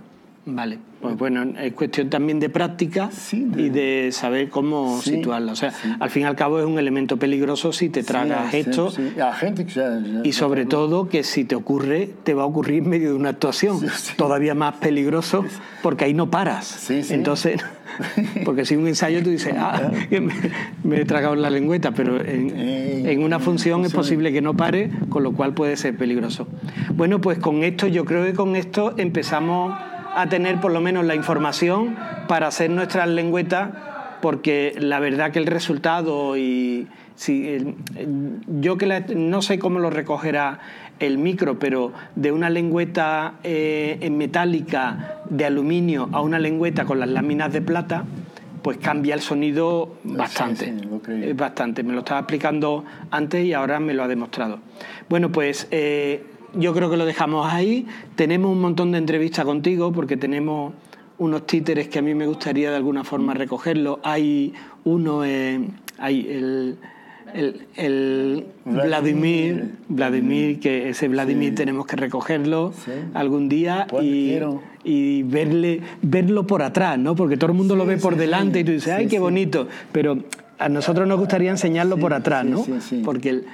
Vale, 0.45 0.79
pues 1.01 1.17
bueno, 1.17 1.45
es 1.61 1.73
cuestión 1.73 2.11
también 2.11 2.41
de 2.41 2.49
práctica 2.49 3.11
Sí, 3.13 3.45
de- 3.47 3.63
y 3.63 3.69
de 3.71 4.09
saber 4.11 4.49
cómo 4.49 5.01
Sí, 5.01 5.11
situarla. 5.17 5.53
O 5.53 5.55
sea, 5.57 5.71
sí. 5.71 5.89
al 6.01 6.11
fin 6.11 6.23
y 6.23 6.25
al 6.25 6.35
cabo 6.35 6.59
es 6.59 6.67
un 6.67 6.81
elemento 6.81 7.17
peligroso 7.17 7.73
si 7.73 7.91
te 7.91 8.03
tragas 8.03 8.51
Sí, 8.51 8.57
esto 8.57 8.91
sí, 8.91 9.11
sí. 9.15 9.21
Há 9.21 9.33
gente 9.35 9.65
já 9.67 10.01
y 10.25 10.33
sobre 10.33 10.65
todo 10.67 11.09
que 11.09 11.23
si 11.23 11.45
te 11.45 11.55
ocurre, 11.55 12.11
te 12.25 12.35
va 12.35 12.43
a 12.43 12.47
ocurrir 12.47 12.83
en 12.83 12.89
medio 12.91 13.11
de 13.11 13.15
una 13.15 13.29
actuación. 13.29 13.79
Sí, 13.79 13.87
sí. 13.95 14.13
Todavía 14.17 14.57
más 14.57 14.75
peligroso 14.79 15.45
porque 15.81 16.07
ahí 16.07 16.15
no 16.15 16.29
paras. 16.29 16.67
Sí, 16.67 17.05
sí. 17.05 17.15
Entonces, 17.15 17.61
porque 18.45 18.65
si 18.65 18.75
un 18.75 18.89
ensayo 18.89 19.23
tú 19.23 19.31
dices, 19.31 19.55
ah, 19.57 19.93
que 20.11 20.21
me, 20.21 20.35
me 20.83 21.01
he 21.03 21.05
tragado 21.05 21.37
la 21.37 21.51
lengüeta, 21.51 21.93
pero 21.93 22.21
en, 22.21 23.23
una 23.23 23.39
función 23.39 23.85
es 23.85 23.93
posible 23.93 24.33
que 24.33 24.43
no 24.43 24.57
pare, 24.57 24.91
con 25.09 25.23
lo 25.23 25.31
cual 25.35 25.55
puede 25.55 25.77
ser 25.77 25.97
peligroso. 25.97 26.49
Bueno, 26.95 27.21
pues 27.21 27.39
con 27.39 27.63
esto, 27.63 27.87
yo 27.87 28.05
creo 28.05 28.25
que 28.25 28.33
con 28.33 28.57
esto 28.57 28.95
empezamos 28.97 29.73
a 30.15 30.29
tener 30.29 30.61
por 30.61 30.73
lo 30.73 30.81
menos 30.81 31.05
la 31.05 31.15
información 31.15 31.97
para 32.29 32.47
hacer 32.49 32.71
nuestras 32.71 33.09
lengüetas, 33.09 33.71
porque 34.21 34.75
la 34.79 35.01
verdad 35.01 35.31
que 35.33 35.39
el 35.39 35.47
resultado 35.47 36.37
y 36.37 36.87
si 37.17 37.75
yo 38.61 38.79
que 38.79 38.87
la- 38.87 39.01
no 39.01 39.43
sé 39.43 39.59
cómo 39.59 39.79
lo 39.79 39.91
recogerá 39.91 40.59
el 41.01 41.19
micro, 41.19 41.59
pero 41.59 41.93
de 42.15 42.31
una 42.33 42.49
lengüeta 42.51 43.35
eh, 43.43 43.99
en 44.01 44.17
metálica 44.17 45.19
de 45.29 45.45
aluminio 45.45 46.09
a 46.13 46.21
una 46.21 46.39
lengüeta 46.39 46.85
con 46.85 47.01
las 47.01 47.09
láminas 47.09 47.53
de 47.53 47.61
plata, 47.61 48.05
pues 48.63 48.79
cambia 48.79 49.15
el 49.15 49.21
sonido 49.21 49.97
bastante. 50.05 50.73
sí, 51.07 51.33
bastante. 51.33 51.83
Me 51.83 51.93
lo 51.95 51.99
estaba 52.01 52.21
explicando 52.21 52.85
antes 53.11 53.45
y 53.45 53.53
ahora 53.53 53.81
me 53.81 53.93
lo 53.93 54.05
ha 54.05 54.09
demostrado. 54.09 54.61
Bueno, 55.09 55.33
pues 55.33 55.67
eh, 55.73 56.25
yo 56.55 56.73
creo 56.75 56.91
que 56.91 56.97
lo 56.97 57.05
dejamos 57.07 57.53
ahí. 57.53 57.87
Tenemos 58.17 58.51
un 58.53 58.61
montón 58.61 58.93
de 58.93 58.99
entrevistas 58.99 59.45
contigo 59.45 59.93
porque 59.93 60.17
tenemos 60.17 60.73
unos 61.19 61.47
títeres 61.47 61.89
que 61.89 61.99
a 61.99 62.03
mí 62.03 62.15
me 62.15 62.27
gustaría 62.27 62.71
de 62.71 62.77
alguna 62.77 63.05
forma 63.05 63.35
recogerlos. 63.35 63.99
Hay 64.03 64.53
uno, 64.85 65.25
eh, 65.25 65.61
hay 65.99 66.27
el, 66.29 66.77
el, 67.35 67.67
el 67.77 68.47
Vladimir, 68.65 69.73
Vladimir. 69.89 70.61
Que 70.61 70.89
ese 70.91 71.09
Vladimir 71.09 71.51
Sí. 71.51 71.55
tenemos 71.55 71.87
que 71.87 71.97
recogerlo 71.97 72.73
Sí. 72.85 72.91
algún 73.15 73.49
día 73.49 73.87
y, 74.85 75.23
verle, 75.23 75.81
verlo 76.03 76.47
por 76.47 76.63
atrás, 76.63 76.99
¿no? 76.99 77.15
Porque 77.15 77.37
todo 77.37 77.51
el 77.53 77.57
mundo 77.57 77.77
lo 77.77 77.87
ve 77.87 77.99
por 77.99 78.17
delante 78.17 78.61
y 78.61 78.65
tú 78.65 78.73
dices, 78.73 78.93
¡ay, 78.93 79.07
qué 79.07 79.19
bonito! 79.21 79.69
Pero 79.93 80.19
a 80.59 80.69
nosotros 80.69 81.07
nos 81.07 81.19
gustaría 81.19 81.51
enseñarlo 81.51 81.97
por 81.99 82.15
atrás, 82.15 82.45
¿no? 82.45 82.65
sí, 82.65 82.73
sí. 82.81 83.03
Porque 83.05 83.29
el- 83.31 83.45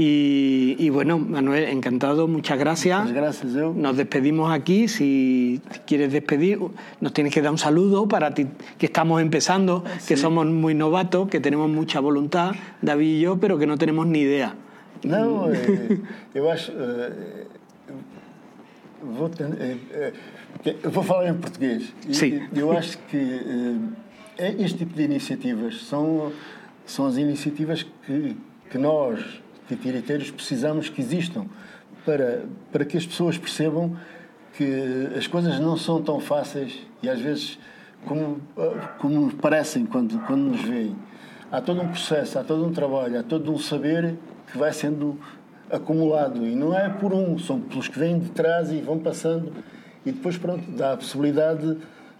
y, 0.00 0.76
y 0.78 0.90
bueno, 0.90 1.18
Manuel, 1.18 1.64
encantado, 1.64 2.28
muchas 2.28 2.56
gracias. 2.58 3.00
Muchas 3.00 3.16
gracias, 3.16 3.54
eu. 3.56 3.74
Nos 3.74 3.96
despedimos 3.96 4.52
aquí. 4.52 4.86
Si 4.86 5.60
quieres 5.86 6.12
despedir, 6.12 6.60
nos 7.00 7.12
tienes 7.12 7.34
que 7.34 7.42
dar 7.42 7.50
un 7.50 7.58
saludo 7.58 8.06
para 8.06 8.32
ti, 8.32 8.46
que 8.78 8.86
estamos 8.86 9.20
empezando, 9.20 9.82
que 10.06 10.16
somos 10.16 10.46
muy 10.46 10.74
novatos, 10.74 11.28
que 11.28 11.40
tenemos 11.40 11.68
mucha 11.68 11.98
voluntad, 12.00 12.52
David 12.80 13.16
y 13.16 13.20
yo, 13.22 13.38
pero 13.40 13.58
que 13.58 13.66
no 13.66 13.76
tenemos 13.76 14.06
ni 14.06 14.20
idea. 14.20 14.54
Não, 15.02 15.50
é, 15.52 15.98
eu 16.34 16.48
acho. 16.50 16.70
é, 16.72 17.12
vou, 19.02 19.28
que- 20.62 20.76
eu 20.82 20.90
vou 20.90 21.02
falar 21.04 21.28
em 21.28 21.34
português. 21.34 21.92
E- 22.08 22.14
Sim. 22.14 22.42
Eu 22.54 22.70
acho 22.72 22.98
que 23.10 23.18
é 24.38 24.54
este 24.62 24.78
tipo 24.78 24.94
de 24.94 25.02
iniciativas 25.04 25.82
são, 25.82 26.32
são 26.86 27.06
as 27.06 27.16
iniciativas 27.16 27.84
que, 28.06 28.36
que 28.70 28.78
nós, 28.78 29.20
titiriteiros, 29.68 30.30
precisamos 30.30 30.88
que 30.88 31.00
existam 31.00 31.46
para, 32.04 32.44
para 32.72 32.84
que 32.84 32.96
as 32.96 33.06
pessoas 33.06 33.36
percebam 33.36 33.96
que 34.54 35.08
as 35.16 35.26
coisas 35.26 35.60
não 35.60 35.76
são 35.76 36.02
tão 36.02 36.18
fáceis 36.18 36.78
e 37.02 37.08
às 37.08 37.20
vezes 37.20 37.58
como, 38.06 38.40
como 38.98 39.32
parecem 39.34 39.84
quando, 39.84 40.18
quando 40.26 40.42
nos 40.42 40.62
veem. 40.62 40.96
Há 41.50 41.60
todo 41.60 41.80
um 41.80 41.88
processo, 41.88 42.38
há 42.38 42.44
todo 42.44 42.64
um 42.64 42.72
trabalho, 42.72 43.18
há 43.18 43.22
todo 43.22 43.52
um 43.52 43.58
saber 43.58 44.16
que 44.50 44.58
vai 44.58 44.72
sendo 44.72 45.18
acumulado 45.70 46.46
e 46.46 46.54
não 46.54 46.76
é 46.76 46.88
por 46.88 47.12
um, 47.12 47.38
são 47.38 47.60
pelos 47.60 47.88
que 47.88 47.98
vêm 47.98 48.18
de 48.18 48.30
trás 48.30 48.72
e 48.72 48.80
vão 48.80 48.98
passando 48.98 49.52
e 50.04 50.12
depois 50.12 50.38
pronto, 50.38 50.70
dá 50.70 50.94
a 50.94 50.96
possibilidade 50.96 51.76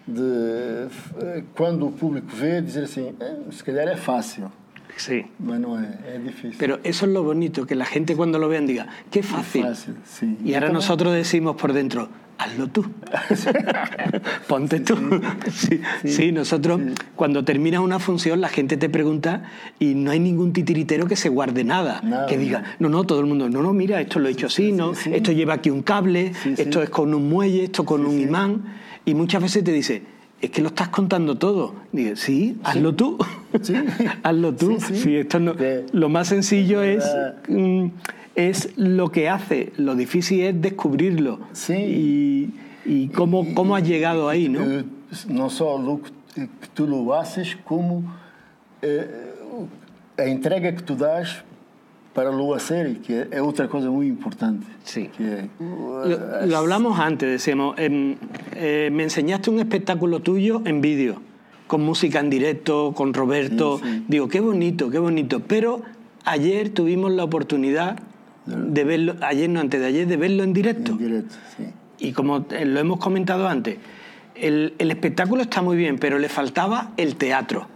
de 0.07 0.89
eh, 1.21 1.43
quando 1.55 1.87
o 1.87 1.93
público 1.93 2.29
vê 2.29 2.61
dizer 2.61 2.85
assim, 2.85 3.15
"Eh, 3.21 3.37
se 3.51 3.63
calhar 3.63 3.87
é 3.89 3.97
fácil, 3.97 4.51
Sí. 4.96 5.27
não 5.38 5.79
é, 5.79 6.14
é 6.14 6.18
difícil. 6.18 6.57
Pero 6.59 6.81
eso 6.83 7.07
es 7.07 7.12
lo 7.12 7.22
bonito, 7.22 7.66
que 7.66 7.74
la 7.74 7.85
gente 7.85 8.16
cuando 8.16 8.38
lo 8.38 8.48
vean 8.48 8.66
diga, 8.66 8.88
qué 9.11 9.22
fácil. 9.22 9.62
fácil, 9.62 9.96
sí. 10.05 10.37
Y 10.44 10.55
ahora 10.55 10.70
nosotros 10.70 11.14
decimos 11.14 11.57
por 11.57 11.72
dentro, 11.72 12.09
hazlo 12.38 12.68
tú. 12.68 12.87
Ponte 14.48 14.81
tú. 14.81 14.96
Sí, 15.51 15.81
sí, 16.05 16.33
nosotros 16.33 16.81
cuando 17.16 17.44
terminas 17.44 17.81
una 17.81 17.98
función 17.98 18.40
la 18.40 18.48
gente 18.48 18.77
te 18.77 18.88
pregunta 18.88 19.44
y 19.79 19.94
no 19.94 20.11
hay 20.11 20.20
ningún 20.20 20.53
titiritero 20.53 21.07
que 21.07 21.16
se 21.16 21.29
guarde 21.29 21.64
nada, 21.64 22.01
Nada, 22.03 22.27
que 22.27 22.38
diga, 22.38 22.77
no, 22.79 22.88
no, 22.88 23.05
todo 23.05 23.20
el 23.20 23.27
mundo, 23.27 23.48
no, 23.48 23.62
no, 23.62 23.72
mira, 23.72 24.01
esto 24.01 24.20
lo 24.20 24.29
he 24.29 24.33
hecho 24.33 24.46
así, 24.46 24.72
no, 24.72 24.92
esto 24.92 25.33
lleva 25.33 25.55
aquí 25.55 25.70
un 25.70 25.83
cable, 25.83 26.33
esto 26.57 26.83
es 26.83 26.90
con 26.90 27.12
un 27.12 27.29
muelle, 27.29 27.64
esto 27.64 27.85
con 27.85 28.07
un 28.07 28.20
imán 28.20 28.64
y 29.05 29.14
muchas 29.14 29.42
veces 29.42 29.64
te 29.64 29.72
dice, 29.72 30.03
es 30.40 30.51
que 30.51 30.62
lo 30.62 30.68
estás 30.68 30.88
contando 30.88 31.37
todo. 31.37 31.74
Sí, 32.14 32.57
hazlo 32.62 32.94
tú. 32.94 33.18
Sí. 33.62 33.74
hazlo 34.22 34.55
tú. 34.55 34.79
Sí, 34.81 34.94
sí. 34.96 35.16
Esto 35.16 35.40
no- 35.40 35.55
lo 35.92 36.09
más 36.09 36.29
sencillo 36.29 36.83
es, 36.83 37.05
mm, 37.48 37.87
es 38.37 38.70
lo 38.77 39.11
que 39.11 39.29
hace, 39.29 39.72
lo 39.77 39.94
difícil 39.96 40.40
es 40.42 40.61
descubrirlo. 40.61 41.40
Sí. 41.53 41.74
Y, 41.74 42.55
y 42.85 43.09
cómo, 43.09 43.53
cómo 43.55 43.74
has 43.74 43.87
llegado 43.87 44.29
ahí, 44.29 44.48
¿no? 44.48 44.61
Eh, 44.62 44.85
não 45.29 45.48
só 45.48 45.74
o 45.74 46.01
que, 46.03 46.11
tu 46.74 46.87
lo 46.87 47.14
haces, 47.14 47.57
como 47.64 48.05
eh, 48.83 49.07
a 50.16 50.24
entrega 50.24 50.74
que 50.74 50.83
tu 50.83 50.94
das 50.94 51.42
para 52.18 52.33
lo 52.33 52.52
hacer, 52.52 52.98
que 52.98 53.28
é 53.31 53.40
outra 53.40 53.68
coisa 53.68 53.88
muito 53.88 54.12
importante. 54.12 54.66
Sí. 54.83 55.09
Que 55.16 55.48
Lo, 55.61 56.46
lo 56.50 56.57
hablamos 56.57 56.98
antes, 56.98 57.31
decíamos, 57.31 57.78
em, 57.78 58.16
eh, 58.57 58.90
me 58.90 59.04
enseñaste 59.04 59.50
un 59.50 59.61
espectáculo 59.61 60.18
tuyo 60.18 60.61
en 60.64 60.81
vídeo, 60.81 61.22
con 61.68 61.81
música 61.85 62.18
en 62.18 62.28
directo, 62.28 62.92
con 62.92 63.14
Roberto. 63.14 63.78
Sí, 63.78 63.85
sí. 63.85 64.04
Digo, 64.09 64.26
qué 64.26 64.40
bonito, 64.40 64.90
qué 64.90 64.98
bonito. 64.98 65.38
Pero 65.46 65.83
ayer 66.24 66.70
tuvimos 66.70 67.12
la 67.12 67.22
oportunidad 67.22 68.00
de 68.46 68.83
verlo, 68.83 69.14
ayer 69.20 69.48
no, 69.48 69.61
antes 69.61 69.81
de 69.81 69.87
ayer, 69.87 70.09
de 70.09 70.16
verlo 70.16 70.42
en 70.42 70.52
directo. 70.52 70.90
em 70.90 70.98
direto, 70.98 71.37
sim. 71.57 71.70
Y 72.00 72.11
como 72.11 72.46
eh, 72.50 72.64
lo 72.64 72.81
hemos 72.81 72.98
comentado 72.98 73.46
antes, 73.46 73.78
el, 74.35 74.74
el 74.78 74.90
espectáculo 74.90 75.42
está 75.42 75.62
muy 75.62 75.76
bien, 75.76 76.00
pero 76.00 76.18
le 76.18 76.28
faltaba 76.28 76.90
el 76.96 77.14
teatro. 77.14 77.68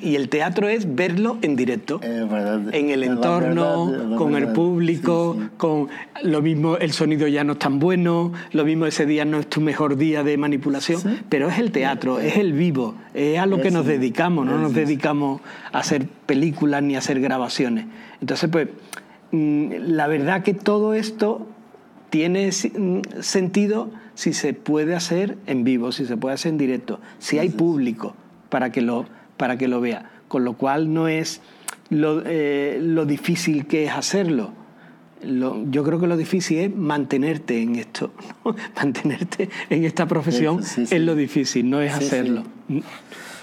Y 0.00 0.16
el 0.16 0.28
teatro 0.28 0.68
es 0.68 0.94
verlo 0.94 1.38
en 1.42 1.56
directo. 1.56 2.00
En 2.02 2.90
el 2.90 3.04
entorno, 3.04 4.16
con 4.16 4.34
el 4.34 4.48
público, 4.48 5.36
con 5.56 5.88
lo 6.22 6.42
mismo, 6.42 6.76
el 6.76 6.92
sonido 6.92 7.26
ya 7.28 7.44
no 7.44 7.52
es 7.54 7.58
tan 7.58 7.78
bueno, 7.78 8.32
lo 8.52 8.64
mismo 8.64 8.86
ese 8.86 9.06
día 9.06 9.24
no 9.24 9.38
es 9.38 9.46
tu 9.46 9.60
mejor 9.60 9.96
día 9.96 10.22
de 10.22 10.36
manipulación, 10.36 11.00
pero 11.28 11.48
es 11.48 11.58
el 11.58 11.72
teatro, 11.72 12.18
es 12.18 12.36
el 12.36 12.52
vivo, 12.52 12.94
es 13.14 13.38
a 13.38 13.46
lo 13.46 13.60
que 13.60 13.70
nos 13.70 13.86
dedicamos, 13.86 14.46
no 14.46 14.56
Es 14.56 14.60
nos 14.60 14.74
dedicamos 14.74 15.40
a 15.72 15.78
hacer 15.78 16.06
películas 16.26 16.82
ni 16.82 16.94
a 16.94 16.98
hacer 16.98 17.20
grabaciones. 17.20 17.86
Entonces, 18.20 18.50
pues, 18.50 18.68
mm, 19.32 19.72
la 19.86 20.06
verdad 20.06 20.42
que 20.42 20.54
todo 20.54 20.94
esto 20.94 21.46
tiene 22.10 22.50
mm, 22.50 23.00
sentido 23.20 23.90
si 24.14 24.32
se 24.32 24.52
puede 24.52 24.94
hacer 24.94 25.38
en 25.46 25.64
vivo, 25.64 25.92
si 25.92 26.04
se 26.04 26.16
puede 26.16 26.34
hacer 26.34 26.50
en 26.50 26.58
directo, 26.58 27.00
si 27.18 27.38
hay 27.38 27.48
público 27.48 28.14
para 28.50 28.70
que 28.70 28.82
lo, 28.82 29.06
para 29.40 29.56
que 29.56 29.66
lo 29.68 29.80
vea. 29.80 30.10
Con 30.28 30.44
lo 30.44 30.52
cual 30.52 30.92
no 30.92 31.08
es 31.08 31.40
lo, 31.88 32.22
eh, 32.26 32.78
lo 32.80 33.06
difícil 33.06 33.66
que 33.66 33.84
es 33.86 33.90
hacerlo. 33.92 34.52
Lo- 35.24 35.64
yo 35.70 35.82
creo 35.82 35.98
que 35.98 36.06
lo 36.06 36.16
difícil 36.18 36.58
es 36.58 36.76
mantenerte 36.76 37.60
en 37.62 37.76
esto, 37.76 38.12
¿no? 38.44 38.54
mantenerte 38.76 39.48
en 39.70 39.84
esta 39.86 40.06
profesión 40.06 40.62
Sí, 40.62 40.86
sí. 40.86 40.94
es 40.94 41.00
lo 41.02 41.14
difícil, 41.14 41.68
no 41.70 41.80
es 41.80 41.92
hacerlo. 41.94 42.42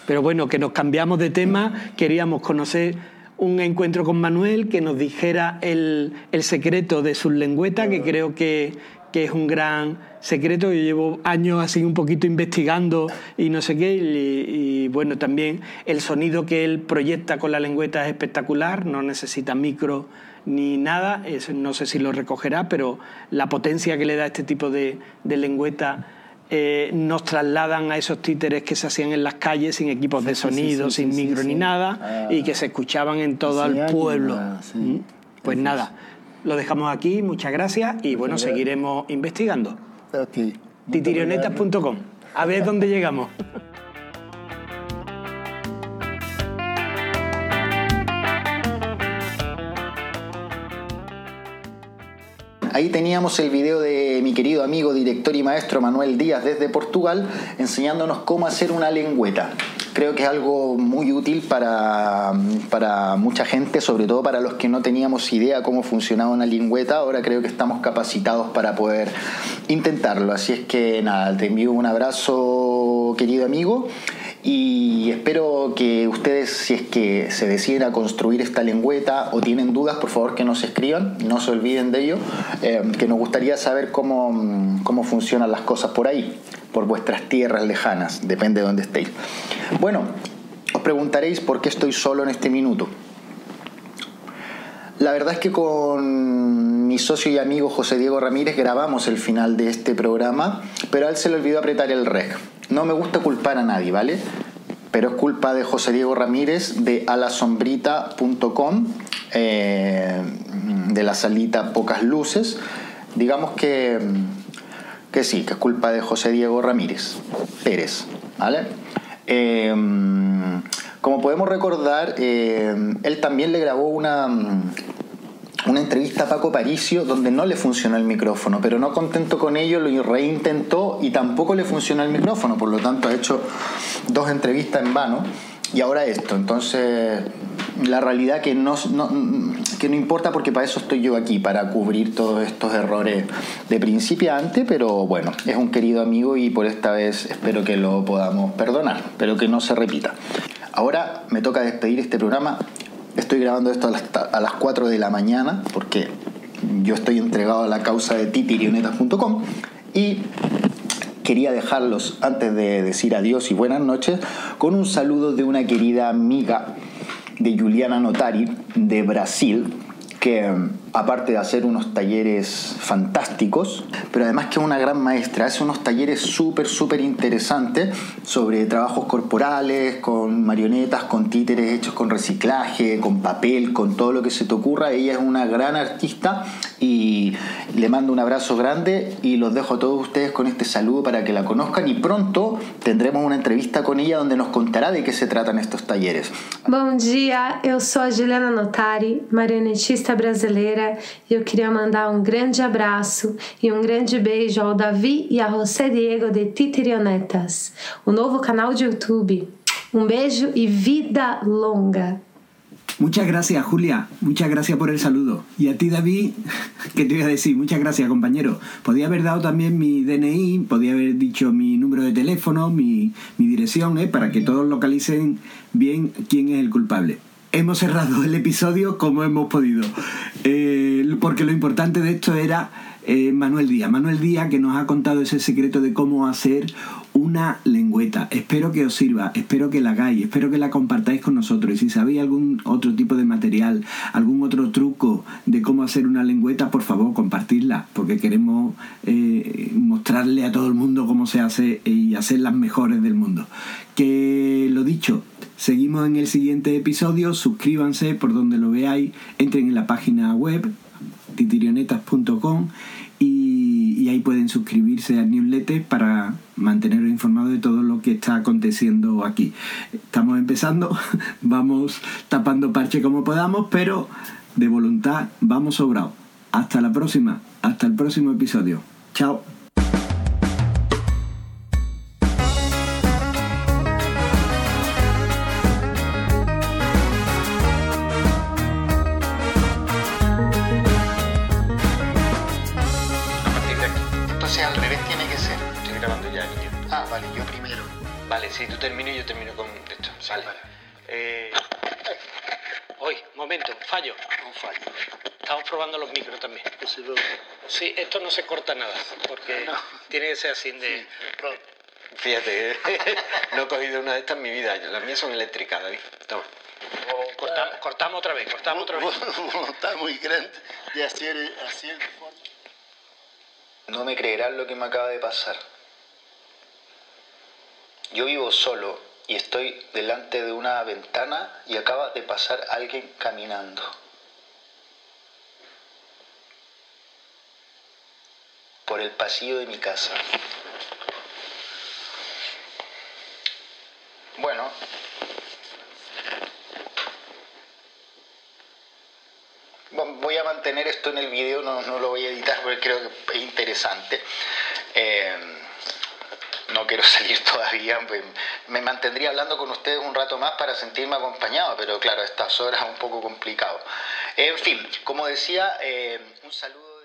Pero 0.05 0.21
bueno, 0.21 0.47
que 0.47 0.60
nos 0.60 0.71
cambiamos 0.71 1.17
de 1.19 1.29
tema, 1.31 1.73
queríamos 1.97 2.41
conocer 2.41 2.95
un 3.38 3.60
encuentro 3.60 4.03
con 4.03 4.19
Manuel 4.19 4.67
que 4.69 4.81
nos 4.81 4.97
dijera 4.97 5.60
el, 5.62 6.13
el 6.31 6.41
secreto 6.43 7.01
de 7.03 7.13
sus 7.13 7.31
lengüetas, 7.33 7.88
que 7.89 8.01
creo 8.01 8.33
que, 8.33 8.73
que 9.17 9.23
es 9.23 9.32
un 9.32 9.47
gran 9.47 9.97
secreto. 10.19 10.71
Yo 10.71 10.80
llevo 10.80 11.19
años 11.23 11.60
así 11.63 11.84
un 11.84 11.95
poquito 11.95 12.27
investigando 12.27 13.08
y 13.36 13.49
no 13.49 13.63
sé 13.63 13.75
qué, 13.75 13.95
y, 13.95 14.84
y, 14.84 14.88
bueno, 14.89 15.17
también 15.17 15.62
el 15.88 16.01
sonido 16.01 16.45
que 16.45 16.63
él 16.63 16.82
proyecta 16.82 17.39
con 17.39 17.51
la 17.51 17.60
lengüeta 17.60 18.03
es 18.03 18.10
espectacular, 18.10 18.86
no 18.86 19.01
necesita 19.01 19.56
micro 19.56 20.06
ni 20.45 20.77
nada, 20.77 21.23
eso 21.25 21.51
no 21.53 21.73
sé 21.73 21.88
si 21.88 21.97
lo 21.97 22.12
recogerá, 22.12 22.69
pero 22.69 22.99
la 23.32 23.49
potencia 23.49 23.97
que 23.97 24.06
le 24.06 24.15
da 24.15 24.27
este 24.27 24.43
tipo 24.43 24.69
de, 24.69 24.99
de 25.23 25.38
lengüeta 25.38 26.06
eh, 26.51 26.91
nos 26.93 27.23
trasladan 27.23 27.91
a 27.91 27.97
esos 27.97 28.21
títeres 28.21 28.62
que 28.62 28.75
se 28.75 28.86
hacían 28.86 29.13
en 29.13 29.23
las 29.23 29.34
calles 29.34 29.77
sin 29.77 29.89
equipos 29.89 30.23
de 30.25 30.36
Sí, 30.36 30.41
sí, 30.43 30.47
sí, 30.47 30.56
sonido, 30.56 30.89
sí, 30.91 31.12
sin 31.12 31.15
micro 31.15 31.43
ni 31.43 31.56
nada, 31.56 31.99
Ah. 32.30 32.32
y 32.32 32.43
que 32.43 32.53
se 32.53 32.67
escuchaban 32.67 33.17
en 33.17 33.38
todo 33.38 33.65
el 33.65 33.88
pueblo. 33.91 34.36
ah. 34.38 34.62
¿Mm? 34.75 34.97
Pues 35.41 35.58
nada, 35.58 35.93
lo 36.43 36.56
dejamos 36.56 36.95
aquí, 36.95 37.21
muchas 37.21 37.52
gracias 37.52 37.97
y 38.04 38.15
bueno, 38.15 38.34
gracias. 38.34 38.52
seguiremos 38.52 39.06
investigando. 39.10 39.78
Titirionetas.com. 40.91 41.97
A 42.34 42.45
ver 42.45 42.63
dónde 42.63 42.88
llegamos. 42.88 43.30
Ahí 52.78 52.89
teníamos 52.89 53.39
el 53.39 53.50
video 53.50 53.80
de 53.80 54.19
mi 54.21 54.36
querido 54.36 54.63
amigo, 54.63 54.93
director 54.93 55.36
y 55.36 55.41
maestro 55.41 55.82
Manuel 55.82 56.15
Díaz 56.19 56.43
desde 56.43 56.69
Portugal, 56.69 57.28
enseñándonos 57.58 58.19
cómo 58.19 58.45
hacer 58.45 58.71
una 58.71 58.91
lengüeta. 58.91 59.50
Creo 59.97 60.13
que 60.13 60.21
es 60.21 60.29
algo 60.29 60.77
muy 60.77 61.12
útil 61.12 61.41
para, 61.41 62.31
para 62.69 63.15
mucha 63.15 63.45
gente, 63.45 63.81
sobre 63.81 64.05
todo 64.05 64.21
para 64.21 64.41
los 64.41 64.53
que 64.53 64.69
no 64.69 64.83
teníamos 64.83 65.33
idea 65.33 65.63
cómo 65.63 65.81
funcionaba 65.81 66.29
una 66.29 66.45
lengüeta. 66.45 66.97
Ahora 66.97 67.23
creo 67.23 67.41
que 67.41 67.47
estamos 67.47 67.81
capacitados 67.81 68.51
para 68.51 68.75
poder 68.75 69.12
intentarlo. 69.69 70.33
Así 70.33 70.53
es 70.53 70.60
que 70.65 71.01
nada, 71.01 71.36
te 71.36 71.47
envío 71.47 71.71
un 71.71 71.88
abrazo, 71.88 73.15
querido 73.17 73.43
amigo. 73.43 73.88
Y 74.49 75.12
espero 75.12 75.73
que 75.75 76.07
ustedes, 76.07 76.49
si 76.49 76.73
es 76.73 76.81
que 76.83 77.31
se 77.31 77.49
deciden 77.49 77.83
a 77.83 77.91
construir 77.91 78.39
esta 78.39 78.63
lengüeta 78.63 79.27
o 79.33 79.41
tienen 79.41 79.73
dudas, 79.73 79.97
por 79.97 80.10
favor 80.10 80.36
que 80.36 80.45
nos 80.45 80.63
escriban, 80.63 81.17
no 81.25 81.41
se 81.41 81.51
olviden 81.51 81.91
de 81.91 82.05
ello, 82.05 82.17
eh, 82.62 82.81
que 82.97 83.10
nos 83.10 83.17
gustaría 83.17 83.57
saber 83.57 83.91
cómo, 83.91 84.79
cómo 84.86 85.03
funcionan 85.03 85.51
las 85.51 85.60
cosas 85.62 85.91
por 85.91 86.07
ahí, 86.07 86.39
por 86.71 86.86
vuestras 86.86 87.23
tierras 87.23 87.65
lejanas, 87.65 88.25
depende 88.25 88.62
de 88.62 88.67
dónde 88.67 88.83
estéis. 88.83 89.10
Bueno, 89.81 90.03
os 90.73 90.81
preguntaréis 90.81 91.41
por 91.41 91.60
qué 91.60 91.67
estoy 91.67 91.91
solo 91.91 92.23
en 92.23 92.29
este 92.29 92.49
minuto. 92.49 92.88
La 94.99 95.12
verdad 95.12 95.33
es 95.33 95.39
que 95.39 95.51
con 95.51 96.88
mi 96.88 96.99
socio 96.99 97.29
y 97.29 97.38
amigo 97.38 97.69
José 97.69 97.97
Diego 97.97 98.21
Ramírez 98.21 98.55
grabamos 98.55 99.10
el 99.10 99.17
final 99.17 99.57
de 99.57 99.69
este 99.69 99.93
programa, 99.93 100.62
pero 100.89 101.07
a 101.07 101.10
él 101.10 101.17
se 101.17 101.27
le 101.27 101.36
olvidó 101.36 101.60
apretar 101.60 101.91
el 101.91 102.05
rec. 102.05 102.38
No 102.69 102.86
me 102.86 102.93
gusta 102.93 103.19
culpar 103.19 103.58
a 103.58 103.63
nadie, 103.63 103.91
¿vale? 103.91 104.19
Pero 104.91 105.10
es 105.10 105.15
culpa 105.15 105.53
de 105.53 105.63
José 105.63 105.91
Diego 105.91 106.15
Ramírez 106.15 106.84
de 106.84 107.03
alasombrita.com, 107.08 108.88
eh, 109.34 110.21
de 110.88 111.03
la 111.03 111.13
salita 111.13 111.73
Pocas 111.73 112.03
Luces. 112.03 112.58
Digamos 113.15 113.51
que, 113.51 113.99
que 115.12 115.23
sí, 115.23 115.43
que 115.43 115.53
es 115.53 115.60
culpa 115.60 115.91
de 115.91 116.01
José 116.01 116.32
Diego 116.32 116.62
Ramírez 116.62 117.15
Pérez, 117.63 118.06
¿vale? 118.38 118.67
Eh, 119.27 119.73
como 121.08 121.21
podemos 121.21 121.47
recordar, 121.47 122.15
eh, 122.17 122.75
él 123.03 123.21
también 123.21 123.53
le 123.53 123.60
grabó 123.60 123.88
una, 123.88 124.27
una 125.67 125.82
entrevista 125.82 126.23
a 126.23 126.30
Paco 126.30 126.51
Paricio 126.51 127.03
donde 127.06 127.32
no 127.32 127.45
le 127.45 127.56
funcionó 127.56 127.97
el 127.97 128.03
micrófono, 128.03 128.60
pero 128.62 128.80
no 128.80 128.91
contento 128.93 129.38
con 129.38 129.58
ello 129.58 129.80
lo 129.80 130.03
reintentó 130.03 130.99
y 131.01 131.12
tampoco 131.12 131.56
le 131.56 131.63
funcionó 131.63 132.03
el 132.03 132.10
micrófono, 132.10 132.58
por 132.58 132.69
lo 132.69 132.80
tanto 132.80 133.08
ha 133.08 133.13
hecho 133.13 133.41
dos 134.08 134.30
entrevistas 134.30 134.84
en 134.84 134.93
vano 134.93 135.23
y 135.73 135.82
ahora 135.82 136.06
esto. 136.06 136.36
Entonces, 136.36 137.21
la 137.86 137.99
realidad 137.99 138.41
que 138.41 138.56
no, 138.56 138.75
que 139.80 139.89
no 139.89 139.95
importa 139.95 140.32
porque 140.32 140.51
para 140.51 140.65
eso 140.65 140.80
estoy 140.80 141.01
yo 141.01 141.15
aquí, 141.15 141.39
para 141.39 141.69
cubrir 141.69 142.15
todos 142.15 142.45
estos 142.45 142.73
errores 142.73 143.25
de 143.69 143.80
principiante, 143.80 144.65
pero 144.65 145.06
bueno, 145.06 145.32
es 145.45 145.56
un 145.56 145.69
querido 145.71 146.01
amigo 146.01 146.38
y 146.38 146.49
por 146.49 146.65
esta 146.65 146.91
vez 146.91 147.25
espero 147.25 147.63
que 147.63 147.77
lo 147.77 148.06
podamos 148.06 148.53
perdonar, 148.53 149.03
pero 149.17 149.38
que 149.38 149.47
no 149.47 149.60
se 149.60 149.75
repita. 149.75 150.13
Ahora 150.71 151.23
me 151.30 151.41
toca 151.41 151.62
despedir 151.62 151.99
este 151.99 152.17
programa. 152.17 152.60
Estoy 153.17 153.39
grabando 153.39 153.71
esto 153.71 153.88
a 153.88 153.91
las, 153.91 154.03
a 154.32 154.39
las 154.39 154.53
4 154.53 154.88
de 154.88 154.99
la 154.99 155.10
mañana 155.10 155.63
porque 155.73 156.08
yo 156.84 156.93
estoy 156.93 157.17
entregado 157.17 157.63
a 157.63 157.67
la 157.67 157.82
causa 157.82 158.15
de 158.15 158.27
titirionetas.com 158.27 159.43
y 159.93 160.19
quería 161.23 161.51
dejarlos 161.51 162.19
antes 162.21 162.53
de 162.53 162.84
decir 162.84 163.15
adiós 163.15 163.49
y 163.49 163.56
buenas 163.56 163.82
noches 163.82 164.19
con 164.60 164.75
un 164.75 164.86
saludo 164.86 165.34
de 165.34 165.43
una 165.43 165.65
querida 165.65 166.10
amiga 166.10 166.75
de 167.39 167.58
Juliana 167.58 167.99
Notari 167.99 168.45
de 168.75 169.01
Brasil 169.01 169.73
que 170.19 170.53
aparte 170.93 171.34
de 171.34 171.38
hacer 171.38 171.65
unos 171.65 171.93
talleres 171.93 172.76
fantásticos, 172.80 173.86
pero 174.12 174.26
además 174.26 174.47
que 174.47 174.60
es 174.60 174.65
una 174.65 174.78
gran 174.78 175.02
maestra, 175.02 175.45
hace 175.45 175.63
unos 175.63 175.84
talleres 175.84 176.21
súper, 176.21 176.67
súper 176.67 177.02
interesantes 177.02 177.95
sobre 178.23 178.65
trabajos 178.65 179.06
corporales, 179.06 179.97
con 179.97 180.45
marionetas, 180.45 181.04
con 181.04 181.30
títeres 181.30 181.73
hechos 181.73 181.93
con 181.93 182.10
reciclaje, 182.10 183.00
con 183.00 183.21
papel, 183.21 183.73
con 183.73 183.97
todo 183.97 184.12
lo 184.12 184.21
que 184.21 184.30
se 184.30 184.45
te 184.45 184.54
ocurra. 184.54 184.91
Ella 184.91 185.13
es 185.13 185.19
una 185.19 185.45
gran 185.45 185.76
artista 185.76 186.45
y 186.80 187.34
le 187.76 187.89
mando 187.89 188.13
un 188.13 188.19
abrazo 188.19 188.56
grande 188.56 189.15
y 189.21 189.38
los 189.38 189.54
dejo 189.54 189.76
a 189.76 189.80
todos 189.80 190.02
ustedes 190.02 190.32
con 190.32 190.47
este 190.47 190.65
saludo 190.65 191.04
para 191.04 191.23
que 191.23 191.34
la 191.34 191.45
conozcan 191.45 191.88
y 191.88 191.95
pronto 191.95 192.60
tendremos 192.84 193.26
una 193.26 193.36
entrevista 193.36 193.84
con 193.84 194.00
ella 194.00 194.17
donde 194.17 194.38
nos 194.38 194.50
contará 194.50 194.91
de 194.91 195.04
qué 195.04 195.12
se 195.12 195.28
tratan 195.28 195.60
estos 195.60 195.84
talleres. 195.84 196.32
Bom 196.67 196.97
dia, 196.97 197.60
eu 197.63 197.80
sou 197.80 198.04
a 198.04 198.12
Juliana 198.12 198.52
Notari, 198.52 199.23
marionetista 199.32 200.15
brasileira 200.15 200.76
e 201.29 201.33
eu 201.33 201.43
queria 201.43 201.71
mandar 201.71 202.09
um 202.09 202.21
grande 202.21 202.61
abraço 202.61 203.35
e 203.61 203.71
um 203.71 203.81
grande 203.81 204.19
beijo 204.19 204.61
ao 204.61 204.75
Davi 204.75 205.27
e 205.29 205.39
a 205.39 205.49
José 205.49 205.89
Diego 205.89 206.31
de 206.31 206.45
Titirionetas, 206.45 207.73
o 208.05 208.11
novo 208.11 208.39
canal 208.39 208.73
de 208.73 208.85
YouTube. 208.85 209.47
Um 209.93 210.05
beijo 210.05 210.51
y 210.53 210.67
vida 210.67 211.41
longa. 211.43 212.21
Muchas 212.99 213.27
gracias, 213.27 213.63
Julia. 213.63 214.07
Muchas 214.21 214.49
gracias 214.49 214.77
por 214.77 214.89
el 214.89 214.99
saludo. 214.99 215.43
Y 215.57 215.67
a 215.67 215.77
ti, 215.77 215.89
David, 215.89 216.31
¿qué 216.95 217.05
te 217.05 217.15
iba 217.15 217.25
a 217.25 217.29
decir? 217.29 217.55
Muchas 217.55 217.79
gracias, 217.79 218.09
compañero. 218.09 218.59
Podía 218.83 219.05
haber 219.05 219.21
dado 219.21 219.41
también 219.41 219.77
mi 219.77 220.03
DNI, 220.03 220.65
podía 220.67 220.93
haber 220.93 221.15
dicho 221.17 221.53
mi 221.53 221.77
número 221.77 222.03
de 222.03 222.11
teléfono, 222.11 222.71
mi, 222.71 223.13
mi 223.37 223.47
dirección, 223.47 223.97
¿eh? 223.99 224.07
para 224.07 224.31
que 224.31 224.41
todos 224.41 224.67
localicen 224.67 225.37
bien 225.73 226.11
quién 226.27 226.49
es 226.49 226.59
el 226.59 226.69
culpable 226.69 227.19
hemos 227.58 227.80
cerrado 227.80 228.24
el 228.24 228.36
episodio 228.36 229.00
como 229.00 229.24
hemos 229.24 229.48
podido. 229.48 229.84
Eh, 230.43 231.15
porque 231.20 231.43
lo 231.43 231.52
importante 231.52 232.02
de 232.02 232.12
esto 232.12 232.36
era 232.36 232.70
eh, 233.08 233.32
Manuel 233.32 233.67
Díaz. 233.67 233.89
Manuel 233.89 234.20
Díaz 234.20 234.50
que 234.50 234.60
nos 234.60 234.78
ha 234.78 234.86
contado 234.86 235.22
ese 235.22 235.39
secreto 235.39 235.82
de 235.82 235.91
cómo 235.91 236.28
hacer 236.28 236.67
una 237.13 237.60
lengüeta. 237.63 238.28
Espero 238.30 238.72
que 238.72 238.86
os 238.86 238.93
sirva, 238.93 239.32
espero 239.34 239.72
que 239.72 239.82
la 239.82 239.91
hagáis, 239.91 240.24
espero 240.24 240.52
que 240.52 240.60
la 240.60 240.70
compartáis 240.70 241.20
con 241.20 241.34
nosotros. 241.34 241.74
Y 241.74 241.78
si 241.78 241.89
sabéis 241.89 242.20
algún 242.20 242.62
otro 242.63 242.93
tipo 242.93 243.15
de 243.15 243.26
material, 243.26 243.84
algún 244.13 244.43
otro 244.43 244.70
truco 244.70 245.26
de 245.48 245.63
cómo 245.63 245.82
hacer 245.82 246.06
una 246.06 246.24
lengüeta, 246.24 246.70
por 246.70 246.84
favor, 246.84 247.15
compartidla, 247.15 247.88
porque 247.93 248.17
queremos 248.17 248.76
eh, 249.04 249.72
mostrarle 249.74 250.46
a 250.46 250.52
todo 250.52 250.67
el 250.67 250.76
mundo 250.76 251.08
cómo 251.08 251.26
se 251.26 251.39
hace 251.39 251.82
y 251.86 252.13
hacer 252.13 252.39
las 252.39 252.54
mejores 252.54 253.02
del 253.02 253.15
mundo. 253.15 253.48
Que 253.96 254.70
lo 254.72 254.84
dicho, 254.84 255.24
seguimos 255.58 256.08
en 256.08 256.15
el 256.15 256.28
siguiente 256.28 256.76
episodio, 256.78 257.34
suscríbanse 257.34 258.15
por 258.15 258.34
donde 258.34 258.58
lo 258.58 258.72
veáis, 258.72 259.12
entren 259.38 259.67
en 259.67 259.76
la 259.76 259.88
página 259.88 260.34
web 260.34 260.72
titirionetas.com 261.36 262.70
y, 263.20 264.08
ahí 264.08 264.20
pueden 264.20 264.48
suscribirse 264.48 265.20
al 265.20 265.30
newsletter 265.30 265.84
para 265.84 266.36
manteneros 266.56 267.10
informados 267.10 267.52
de 267.52 267.58
todo 267.58 267.84
lo 267.84 268.02
que 268.02 268.13
está 268.13 268.36
aconteciendo 268.36 269.26
aquí. 269.26 269.52
Estamos 269.91 270.38
empezando, 270.38 270.98
vamos 271.41 272.00
tapando 272.30 272.72
parche 272.72 273.02
como 273.02 273.26
podamos, 273.26 273.67
pero 273.70 274.08
de 274.56 274.70
voluntad 274.70 275.28
vamos 275.41 275.76
sobrados. 275.76 276.13
Hasta 276.54 276.80
la 276.80 276.93
próxima, 276.93 277.41
hasta 277.62 277.86
el 277.86 277.96
próximo 277.96 278.32
episodio. 278.32 278.82
Chao. 279.13 279.57
Si 298.58 298.65
tú 298.65 298.76
termino 298.78 299.12
y 299.12 299.17
yo 299.17 299.26
termino 299.26 299.56
con 299.56 299.67
esto. 299.88 300.10
Sale. 300.20 300.43
Vale. 300.43 300.60
Eh... 301.08 301.52
Hoy, 303.00 303.15
momento, 303.36 303.72
fallo. 303.86 304.15
Un 304.46 304.54
fallo. 304.54 304.80
Estamos 305.39 305.63
probando 305.70 306.00
los 306.00 306.12
micros 306.12 306.39
también. 306.39 306.65
Sí, 307.67 307.93
esto 307.96 308.20
no 308.20 308.32
se 308.32 308.48
corta 308.48 308.74
nada, 308.74 308.96
porque 309.28 309.70
tiene 310.10 310.30
que 310.30 310.36
ser 310.36 310.52
así 310.52 310.72
de... 310.72 311.06
Fíjate, 312.15 312.80
no 313.52 313.63
he 313.63 313.67
cogido 313.67 314.00
una 314.00 314.13
de 314.13 314.20
estas 314.20 314.38
en 314.38 314.43
mi 314.43 314.50
vida. 314.50 314.76
Las 314.76 315.04
mías 315.04 315.20
son 315.20 315.32
eléctricas, 315.34 315.84
David. 315.84 316.00
Toma. 316.26 316.43
cortamos, 317.38 317.76
cortamos, 317.76 318.20
otra 318.20 318.34
vez, 318.34 318.52
cortamos 318.52 318.84
otra 318.84 318.98
vez. 318.98 319.15
Está 319.70 319.96
muy 319.98 320.17
grande 320.17 320.50
de 320.96 321.04
hacer. 321.04 321.52
No 323.88 324.04
me 324.04 324.15
creerán 324.15 324.58
lo 324.58 324.65
que 324.65 324.74
me 324.74 324.86
acaba 324.88 325.10
de 325.10 325.20
pasar. 325.20 325.56
Yo 328.13 328.26
vivo 328.26 328.52
solo 328.52 329.00
y 329.28 329.36
estoy 329.36 329.86
delante 329.93 330.41
de 330.43 330.52
una 330.52 330.84
ventana 330.84 331.52
y 331.65 331.78
acaba 331.78 332.12
de 332.12 332.22
pasar 332.24 332.65
alguien 332.70 333.13
caminando. 333.17 333.84
por 338.88 339.02
el 339.02 339.12
pasillo 339.12 339.58
de 339.60 339.65
mi 339.65 339.78
casa. 339.80 340.13
Bueno, 344.38 344.72
voy 350.22 350.38
a 350.38 350.43
mantener 350.46 350.88
esto 350.88 351.10
en 351.10 351.17
el 351.17 351.30
video, 351.30 351.62
no, 351.62 351.82
lo 352.00 352.10
voy 352.10 352.26
a 352.26 352.30
editar 352.30 352.62
porque 352.63 352.80
creo 352.80 353.00
que 353.26 353.38
es 353.38 353.43
interesante. 353.43 354.22
Eh, 354.96 355.66
no 356.77 356.85
quiero 356.85 357.03
salir 357.17 357.43
todavía, 357.43 357.99
pues, 358.07 358.23
me 358.67 358.81
mantendría 358.81 359.29
hablando 359.29 359.57
con 359.57 359.71
ustedes 359.71 359.99
un 359.99 360.13
rato 360.13 360.37
más 360.37 360.51
para 360.53 360.75
sentirme 360.75 361.15
acompañado, 361.15 361.75
pero 361.77 361.99
claro, 361.99 362.21
estas 362.23 362.59
horas 362.61 362.81
es 362.81 362.89
un 362.89 362.95
poco 362.95 363.21
complicado. 363.21 363.79
En 364.35 364.57
fin, 364.59 364.87
como 365.03 365.25
decía, 365.25 365.77
eh, 365.81 366.19
un 366.43 366.51
saludo. 366.51 366.96